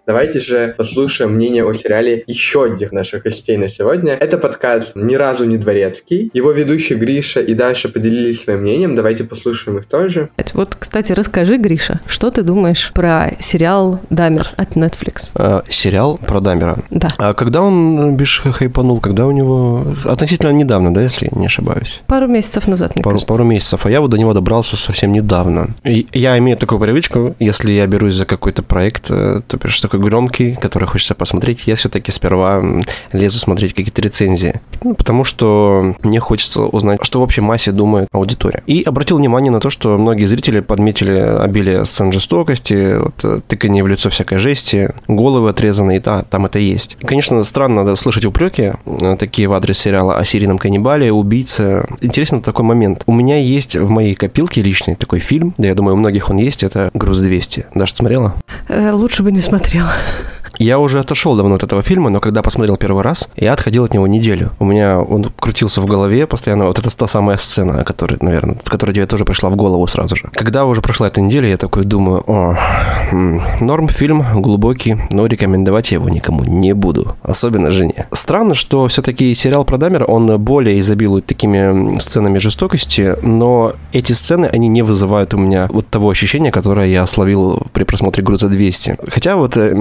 Давайте 0.08 0.40
же 0.40 0.76
послушаем 0.78 1.34
мнение 1.34 1.66
о 1.66 1.74
сериале 1.74 2.24
еще 2.28 2.66
одних 2.66 2.92
наших 2.92 3.24
гостей 3.24 3.58
на 3.58 3.68
сегодня. 3.68 4.14
Это 4.14 4.38
подкаст 4.38 4.96
«Ни 4.96 5.16
разу 5.16 5.46
не 5.46 5.58
дворецкий». 5.58 6.30
Его 6.32 6.52
ведущий 6.52 6.94
Гриша 6.94 7.42
и 7.42 7.56
Даша 7.56 7.90
поделились 7.90 8.44
своим 8.44 8.62
мнением. 8.62 8.94
Давайте 8.94 9.24
послушаем 9.24 9.80
их 9.80 9.88
тоже. 9.88 10.30
Вот, 10.54 10.76
кстати, 10.76 11.12
расскажи, 11.12 11.58
Гриша, 11.58 12.02
что 12.06 12.30
ты 12.30 12.44
думаешь 12.44 12.92
про 12.94 13.34
сериал 13.40 14.00
«Дамер» 14.12 14.52
от 14.58 14.74
Netflix? 14.74 15.32
А, 15.34 15.64
сериал 15.70 16.18
про 16.18 16.40
Дамера? 16.40 16.78
Да. 16.92 17.10
А 17.18 17.34
когда 17.34 17.62
он, 17.62 18.16
бишь, 18.16 18.44
хайпанул? 18.44 19.00
Когда 19.00 19.26
у 19.26 19.32
него... 19.32 19.96
Относительно 20.06 20.52
недавно, 20.52 20.94
да, 20.94 21.02
если 21.02 21.30
не 21.36 21.48
ошибаюсь? 21.48 22.02
Пару 22.06 22.28
месяцев 22.28 22.68
назад, 22.68 22.96
мне 22.96 23.04
пару, 23.04 23.16
кажется. 23.16 23.34
Пару 23.34 23.44
месяцев. 23.44 23.86
А 23.88 23.90
я 23.90 24.02
вот 24.02 24.12
до 24.12 24.18
него 24.18 24.34
добрался 24.34 24.78
совсем 24.78 25.12
недавно. 25.12 25.72
И 25.84 26.08
я 26.14 26.38
имею 26.38 26.58
такую 26.58 26.80
привычку, 26.80 27.36
если 27.40 27.72
я 27.72 27.88
берусь 27.88 28.14
за 28.14 28.26
какой-то 28.26 28.62
проект, 28.62 29.06
э, 29.10 29.42
то 29.48 29.58
бишь 29.58 29.82
такой 29.82 29.95
громкий, 29.98 30.56
который 30.56 30.88
хочется 30.88 31.16
посмотреть, 31.16 31.68
я 31.68 31.76
все-таки 31.76 32.12
сперва 32.12 32.64
лезу 33.12 33.40
смотреть 33.40 33.74
какие-то 33.74 34.02
рецензии. 34.02 34.62
Ну, 34.84 34.94
потому 34.94 35.24
что 35.24 35.96
мне 36.04 36.20
хочется 36.20 36.62
узнать, 36.62 37.00
что 37.04 37.20
в 37.20 37.24
общей 37.24 37.42
массе 37.42 37.72
думает 37.72 38.08
аудитория. 38.12 38.64
И 38.68 38.84
обратил 38.84 39.18
внимание 39.18 39.52
на 39.52 39.60
то, 39.60 39.70
что 39.70 39.98
многие 39.98 40.26
зрители 40.26 40.60
подметили 40.60 41.12
обилие 41.12 41.86
сцен 41.86 42.12
жестокости, 42.12 42.98
вот, 42.98 43.14
э, 43.24 43.40
тыканье 43.48 43.84
в 43.84 43.88
лицо 43.88 44.10
всякой 44.10 44.38
жести, 44.38 44.94
головы 45.08 45.50
отрезанные, 45.50 46.00
да, 46.00 46.24
там 46.24 46.46
это 46.46 46.60
есть. 46.60 46.98
И, 47.02 47.06
конечно, 47.06 47.44
странно 47.44 47.86
да, 47.86 47.96
слышать 47.96 48.26
упреки 48.26 48.74
э, 48.86 49.16
такие 49.18 49.48
в 49.48 49.54
адрес 49.54 49.78
сериала 49.78 50.18
о 50.18 50.26
серийном 50.26 50.58
каннибале, 50.58 51.12
убийце. 51.12 51.88
Интересно 52.02 52.42
такой 52.42 52.66
момент. 52.66 53.04
У 53.06 53.14
меня 53.14 53.38
есть 53.38 53.76
в 53.76 53.90
моей 53.90 54.16
копилке 54.16 54.62
личный 54.62 54.96
такой 54.96 55.20
фильм, 55.20 55.54
да, 55.58 55.68
я 55.68 55.76
думаю, 55.76 55.96
у 55.96 55.98
многих 55.98 56.30
он 56.30 56.38
есть, 56.38 56.64
это 56.64 56.90
«Груз-200». 56.94 57.66
Даша 57.74 57.96
смотрела? 57.96 58.36
Э, 58.68 58.92
лучше 58.92 59.24
бы 59.24 59.32
не 59.32 59.42
смотрела. 59.42 59.85
know. 59.86 60.26
Я 60.58 60.80
уже 60.80 61.00
отошел 61.00 61.36
давно 61.36 61.56
от 61.56 61.64
этого 61.64 61.82
фильма, 61.82 62.10
но 62.10 62.20
когда 62.20 62.42
посмотрел 62.42 62.78
первый 62.78 63.04
раз, 63.04 63.30
я 63.36 63.54
отходил 63.54 63.86
от 63.86 63.94
него 63.94 64.08
неделю. 64.08 64.52
У 64.60 64.66
меня 64.66 65.00
он 65.00 65.26
крутился 65.40 65.82
в 65.82 65.86
голове 65.86 66.28
постоянно. 66.28 66.66
Вот 66.66 66.80
это 66.80 66.96
та 66.96 67.08
самая 67.08 67.38
сцена, 67.38 67.84
которая, 67.84 68.18
наверное, 68.22 68.58
которая 68.64 68.94
тебе 68.94 69.06
тоже 69.06 69.26
пришла 69.26 69.50
в 69.50 69.56
голову 69.56 69.86
сразу 69.88 70.16
же. 70.16 70.30
Когда 70.34 70.66
уже 70.66 70.82
прошла 70.82 71.08
эта 71.08 71.22
неделя, 71.22 71.50
я 71.50 71.58
такой 71.58 71.86
думаю, 71.86 72.24
о, 72.28 72.58
норм 73.60 73.88
фильм, 73.88 74.24
глубокий, 74.42 74.98
но 75.12 75.26
рекомендовать 75.26 75.92
я 75.92 75.96
его 75.96 76.10
никому 76.10 76.44
не 76.44 76.74
буду. 76.74 77.16
Особенно 77.24 77.72
жене. 77.72 78.08
Странно, 78.12 78.54
что 78.54 78.88
все-таки 78.88 79.34
сериал 79.36 79.66
про 79.66 79.78
Дамера, 79.78 80.06
он 80.06 80.38
более 80.40 80.80
изобилует 80.80 81.26
такими 81.26 82.00
сценами 82.00 82.38
жестокости, 82.38 83.16
но 83.22 83.74
эти 83.92 84.14
сцены, 84.14 84.46
они 84.46 84.68
не 84.68 84.82
вызывают 84.82 85.34
у 85.34 85.38
меня 85.38 85.68
вот 85.72 85.88
того 85.88 86.10
ощущения, 86.10 86.52
которое 86.52 86.88
я 86.88 87.06
словил 87.06 87.64
при 87.74 87.84
просмотре 87.84 88.24
«Груза 88.24 88.48
200». 88.48 89.10
Хотя 89.12 89.36
вот 89.36 89.58
э, 89.58 89.74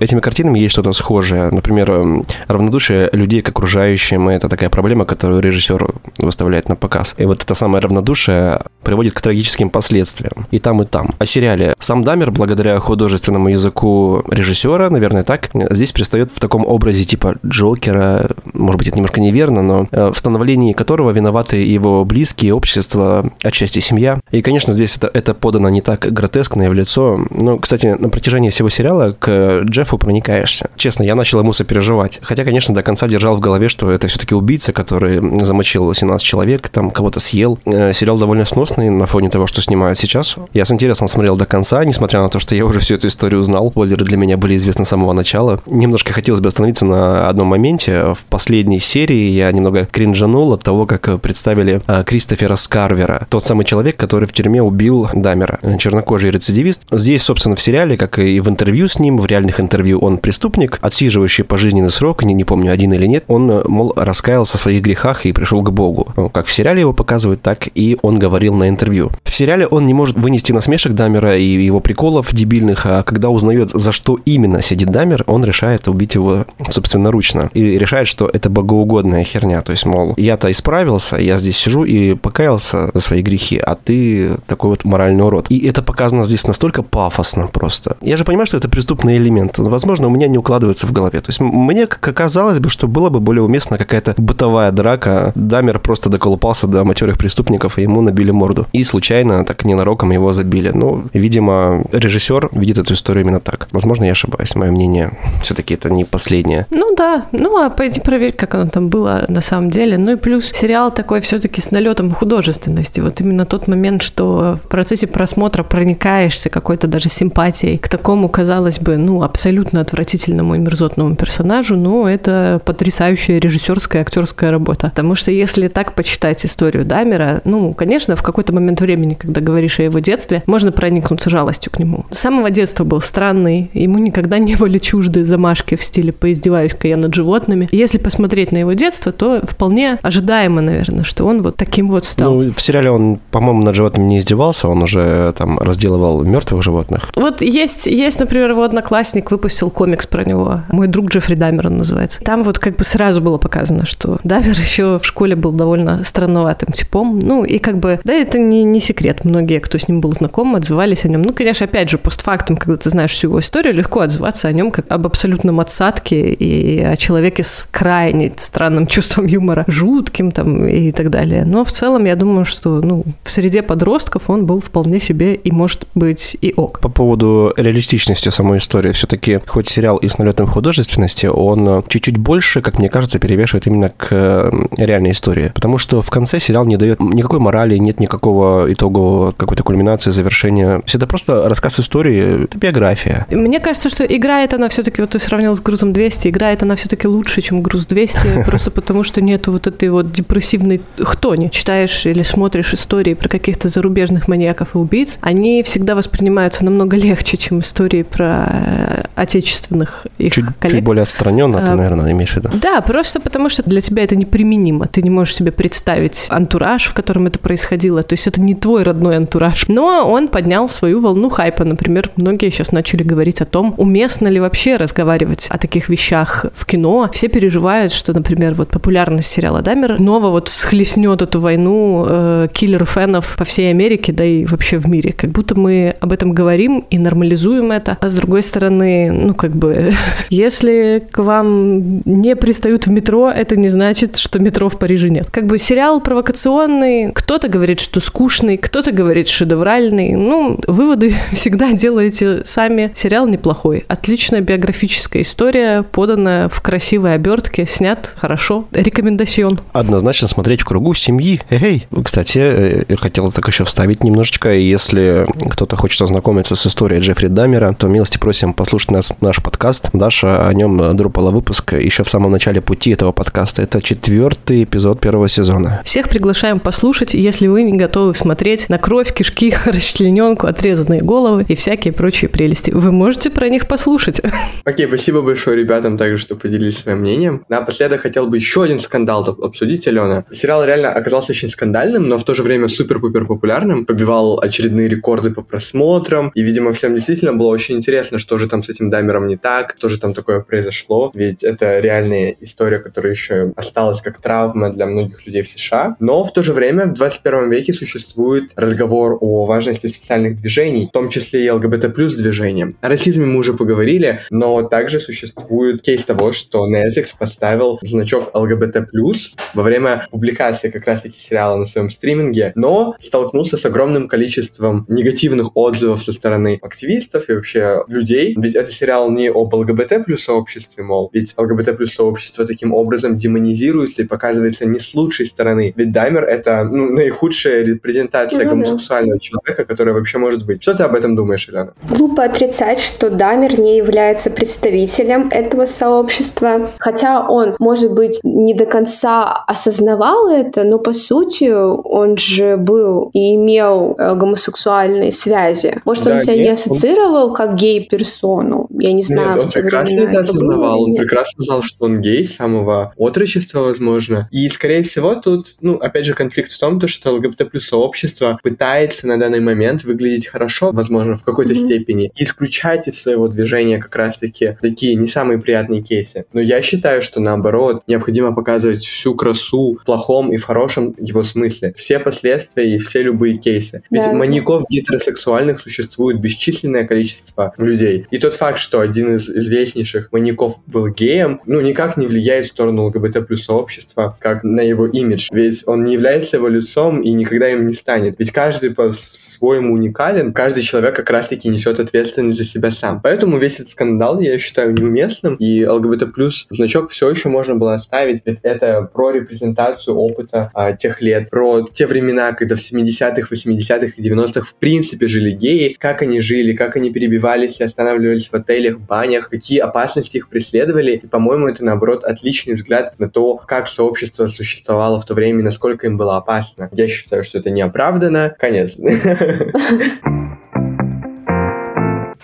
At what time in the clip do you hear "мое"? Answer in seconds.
104.54-104.70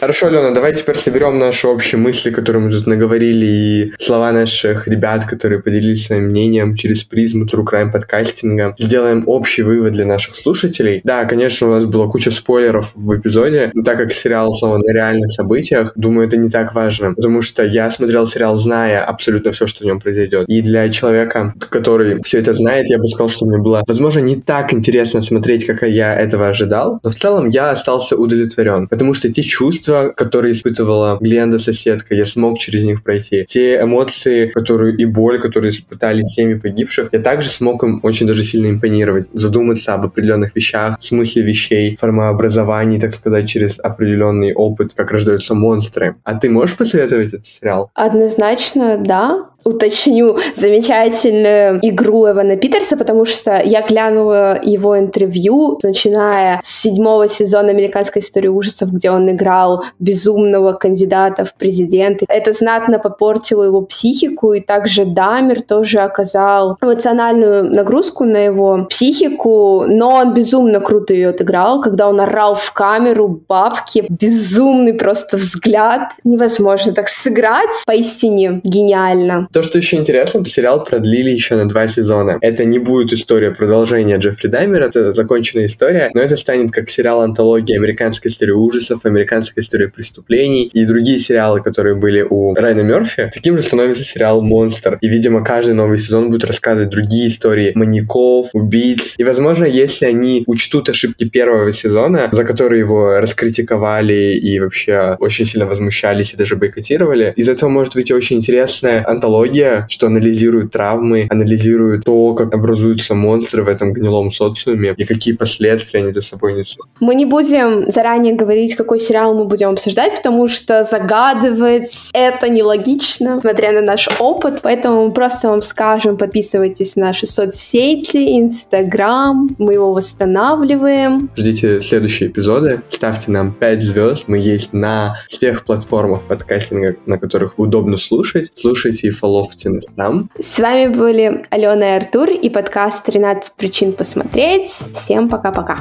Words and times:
Хорошо, 0.00 0.28
Алена, 0.28 0.50
давай 0.50 0.74
теперь 0.74 0.96
соберем 0.96 1.38
наши 1.38 1.68
общие 1.68 2.00
мысли, 2.00 2.30
которые 2.30 2.62
мы 2.62 2.70
тут 2.70 2.86
наговорили, 2.86 3.44
и 3.44 3.92
слова 3.98 4.32
наших 4.32 4.88
ребят, 4.88 5.26
которые 5.26 5.60
поделились 5.60 6.06
своим 6.06 6.24
мнением 6.24 6.74
через 6.74 7.04
призму 7.04 7.44
True 7.44 7.66
Crime 7.70 7.92
подкастинга. 7.92 8.74
Сделаем 8.78 9.24
общий 9.26 9.62
вывод 9.62 9.92
для 9.92 10.06
наших 10.06 10.36
слушателей. 10.36 11.02
Да, 11.04 11.26
конечно, 11.26 11.66
у 11.66 11.70
нас 11.72 11.84
была 11.84 12.08
куча 12.08 12.30
спойлеров 12.30 12.92
в 12.94 13.14
эпизоде, 13.14 13.72
но 13.74 13.82
так 13.82 13.98
как 13.98 14.10
сериал 14.10 14.48
основан 14.48 14.80
на 14.80 14.90
реальных 14.90 15.30
событиях, 15.30 15.92
думаю, 15.96 16.26
это 16.28 16.38
не 16.38 16.48
так 16.48 16.74
важно, 16.74 17.12
потому 17.12 17.42
что 17.42 17.62
я 17.62 17.90
смотрел 17.90 18.26
сериал, 18.26 18.56
зная 18.56 19.04
абсолютно 19.04 19.52
все, 19.52 19.66
что 19.66 19.84
в 19.84 19.86
нем 19.86 20.00
произойдет. 20.00 20.48
И 20.48 20.62
для 20.62 20.88
человека, 20.88 21.52
который 21.68 22.22
все 22.22 22.38
это 22.38 22.54
знает, 22.54 22.88
я 22.88 22.96
бы 22.96 23.06
сказал, 23.06 23.28
что 23.28 23.44
мне 23.44 23.58
было, 23.58 23.82
возможно, 23.86 24.20
не 24.20 24.36
так 24.36 24.72
интересно 24.72 25.20
смотреть, 25.20 25.66
как 25.66 25.82
я 25.82 26.14
этого 26.14 26.48
ожидал, 26.48 27.00
но 27.02 27.10
в 27.10 27.14
целом 27.14 27.50
я 27.50 27.70
остался 27.70 28.16
удовлетворен, 28.16 28.88
потому 28.88 29.12
что 29.12 29.30
те 29.30 29.42
чувства, 29.42 29.89
чувства, 29.90 30.12
которые 30.16 30.52
испытывала 30.52 31.18
Гленда 31.20 31.58
соседка, 31.58 32.14
я 32.14 32.24
смог 32.24 32.58
через 32.58 32.84
них 32.84 33.02
пройти. 33.02 33.44
Те 33.44 33.80
эмоции, 33.80 34.46
которые 34.46 34.96
и 34.96 35.04
боль, 35.04 35.40
которые 35.40 35.70
испытали 35.70 36.22
семьи 36.22 36.54
погибших, 36.54 37.08
я 37.12 37.18
также 37.18 37.48
смог 37.48 37.82
им 37.84 38.00
очень 38.02 38.26
даже 38.26 38.44
сильно 38.44 38.70
импонировать, 38.70 39.28
задуматься 39.32 39.94
об 39.94 40.06
определенных 40.06 40.54
вещах, 40.54 40.96
смысле 41.00 41.42
вещей, 41.42 41.96
формообразовании, 41.96 42.98
так 42.98 43.12
сказать, 43.12 43.48
через 43.48 43.78
определенный 43.78 44.52
опыт, 44.54 44.94
как 44.94 45.10
рождаются 45.10 45.54
монстры. 45.54 46.16
А 46.24 46.34
ты 46.34 46.50
можешь 46.50 46.76
посоветовать 46.76 47.28
этот 47.28 47.46
сериал? 47.46 47.90
Однозначно, 47.94 48.98
да 48.98 49.46
уточню 49.64 50.36
замечательную 50.54 51.78
игру 51.82 52.28
Эвана 52.28 52.56
Питерса, 52.56 52.96
потому 52.96 53.24
что 53.24 53.60
я 53.62 53.82
глянула 53.82 54.58
его 54.62 54.98
интервью, 54.98 55.78
начиная 55.82 56.60
с 56.64 56.82
седьмого 56.82 57.28
сезона 57.28 57.70
«Американской 57.70 58.22
истории 58.22 58.48
ужасов», 58.48 58.92
где 58.92 59.10
он 59.10 59.30
играл 59.30 59.84
безумного 59.98 60.72
кандидата 60.72 61.44
в 61.44 61.54
президенты. 61.54 62.24
Это 62.28 62.52
знатно 62.52 62.98
попортило 62.98 63.64
его 63.64 63.82
психику, 63.82 64.52
и 64.52 64.60
также 64.60 65.04
Дамер 65.04 65.62
тоже 65.62 65.98
оказал 65.98 66.76
эмоциональную 66.80 67.64
нагрузку 67.64 68.24
на 68.24 68.38
его 68.38 68.86
психику, 68.88 69.84
но 69.86 70.14
он 70.14 70.34
безумно 70.34 70.80
круто 70.80 71.14
ее 71.14 71.30
отыграл, 71.30 71.80
когда 71.80 72.08
он 72.08 72.20
орал 72.20 72.54
в 72.54 72.72
камеру 72.72 73.42
бабки, 73.48 74.06
безумный 74.08 74.94
просто 74.94 75.36
взгляд, 75.36 76.12
невозможно 76.24 76.92
так 76.92 77.08
сыграть, 77.08 77.70
поистине 77.86 78.60
гениально. 78.64 79.48
То, 79.52 79.64
что 79.64 79.78
еще 79.78 79.96
интересно, 79.96 80.44
сериал 80.44 80.84
продлили 80.84 81.30
еще 81.30 81.56
на 81.56 81.68
два 81.68 81.88
сезона. 81.88 82.38
Это 82.40 82.64
не 82.64 82.78
будет 82.78 83.12
история 83.12 83.50
продолжения 83.50 84.16
Джеффри 84.16 84.46
Даймера, 84.46 84.84
это 84.84 85.12
законченная 85.12 85.66
история, 85.66 86.10
но 86.14 86.20
это 86.20 86.36
станет 86.36 86.70
как 86.70 86.88
сериал 86.88 87.20
антология 87.20 87.76
американской 87.76 88.30
истории 88.30 88.52
ужасов, 88.52 89.04
американской 89.04 89.62
истории 89.62 89.86
преступлений 89.86 90.70
и 90.72 90.84
другие 90.84 91.18
сериалы, 91.18 91.62
которые 91.62 91.96
были 91.96 92.24
у 92.28 92.54
Райана 92.54 92.82
Мерфи. 92.82 93.28
Таким 93.34 93.56
же 93.56 93.64
становится 93.64 94.04
сериал 94.04 94.40
«Монстр». 94.40 94.98
И, 95.00 95.08
видимо, 95.08 95.42
каждый 95.44 95.74
новый 95.74 95.98
сезон 95.98 96.30
будет 96.30 96.44
рассказывать 96.44 96.90
другие 96.90 97.26
истории 97.26 97.72
маньяков, 97.74 98.50
убийц. 98.52 99.16
И, 99.18 99.24
возможно, 99.24 99.64
если 99.64 100.06
они 100.06 100.44
учтут 100.46 100.88
ошибки 100.90 101.24
первого 101.24 101.72
сезона, 101.72 102.28
за 102.30 102.44
которые 102.44 102.80
его 102.80 103.18
раскритиковали 103.18 104.38
и 104.40 104.60
вообще 104.60 105.16
очень 105.18 105.44
сильно 105.44 105.66
возмущались 105.66 106.34
и 106.34 106.36
даже 106.36 106.54
бойкотировали, 106.54 107.32
из 107.34 107.48
этого 107.48 107.68
может 107.68 107.96
выйти 107.96 108.12
очень 108.12 108.36
интересная 108.36 109.04
антология 109.04 109.39
психология, 109.40 109.86
что 109.88 110.06
анализирует 110.06 110.70
травмы, 110.70 111.26
анализирует 111.30 112.04
то, 112.04 112.34
как 112.34 112.54
образуются 112.54 113.14
монстры 113.14 113.62
в 113.62 113.68
этом 113.68 113.92
гнилом 113.92 114.30
социуме 114.30 114.94
и 114.96 115.04
какие 115.04 115.34
последствия 115.34 116.00
они 116.00 116.12
за 116.12 116.22
собой 116.22 116.54
несут. 116.54 116.86
Мы 117.00 117.14
не 117.14 117.26
будем 117.26 117.90
заранее 117.90 118.34
говорить, 118.34 118.76
какой 118.76 119.00
сериал 119.00 119.34
мы 119.34 119.44
будем 119.44 119.70
обсуждать, 119.70 120.16
потому 120.16 120.48
что 120.48 120.84
загадывать 120.84 122.10
это 122.12 122.48
нелогично, 122.48 123.40
смотря 123.40 123.72
на 123.72 123.80
наш 123.80 124.08
опыт, 124.18 124.60
поэтому 124.62 125.06
мы 125.06 125.12
просто 125.12 125.48
вам 125.48 125.62
скажем, 125.62 126.16
подписывайтесь 126.16 126.96
на 126.96 127.10
наши 127.10 127.26
соцсети, 127.26 128.38
Инстаграм, 128.38 129.48
мы 129.58 129.72
его 129.74 129.92
восстанавливаем. 129.92 131.30
Ждите 131.34 131.80
следующие 131.80 132.28
эпизоды, 132.28 132.82
ставьте 132.88 133.30
нам 133.30 133.52
5 133.52 133.82
звезд, 133.82 134.28
мы 134.28 134.38
есть 134.38 134.72
на 134.72 135.16
всех 135.28 135.64
платформах 135.64 136.22
подкастинга, 136.22 136.96
на 137.06 137.18
которых 137.18 137.58
удобно 137.58 137.96
слушать. 137.96 138.50
Слушайте 138.54 139.08
и 139.08 139.10
фоллоу 139.10 139.29
Лофтин 139.30 139.80
там. 139.96 140.30
С 140.38 140.58
вами 140.58 140.94
были 140.94 141.44
Алена 141.50 141.94
и 141.94 141.96
Артур 141.96 142.30
и 142.30 142.48
подкаст 142.50 143.08
«13 143.08 143.52
причин 143.56 143.92
посмотреть». 143.92 144.70
Всем 144.94 145.28
пока-пока. 145.28 145.78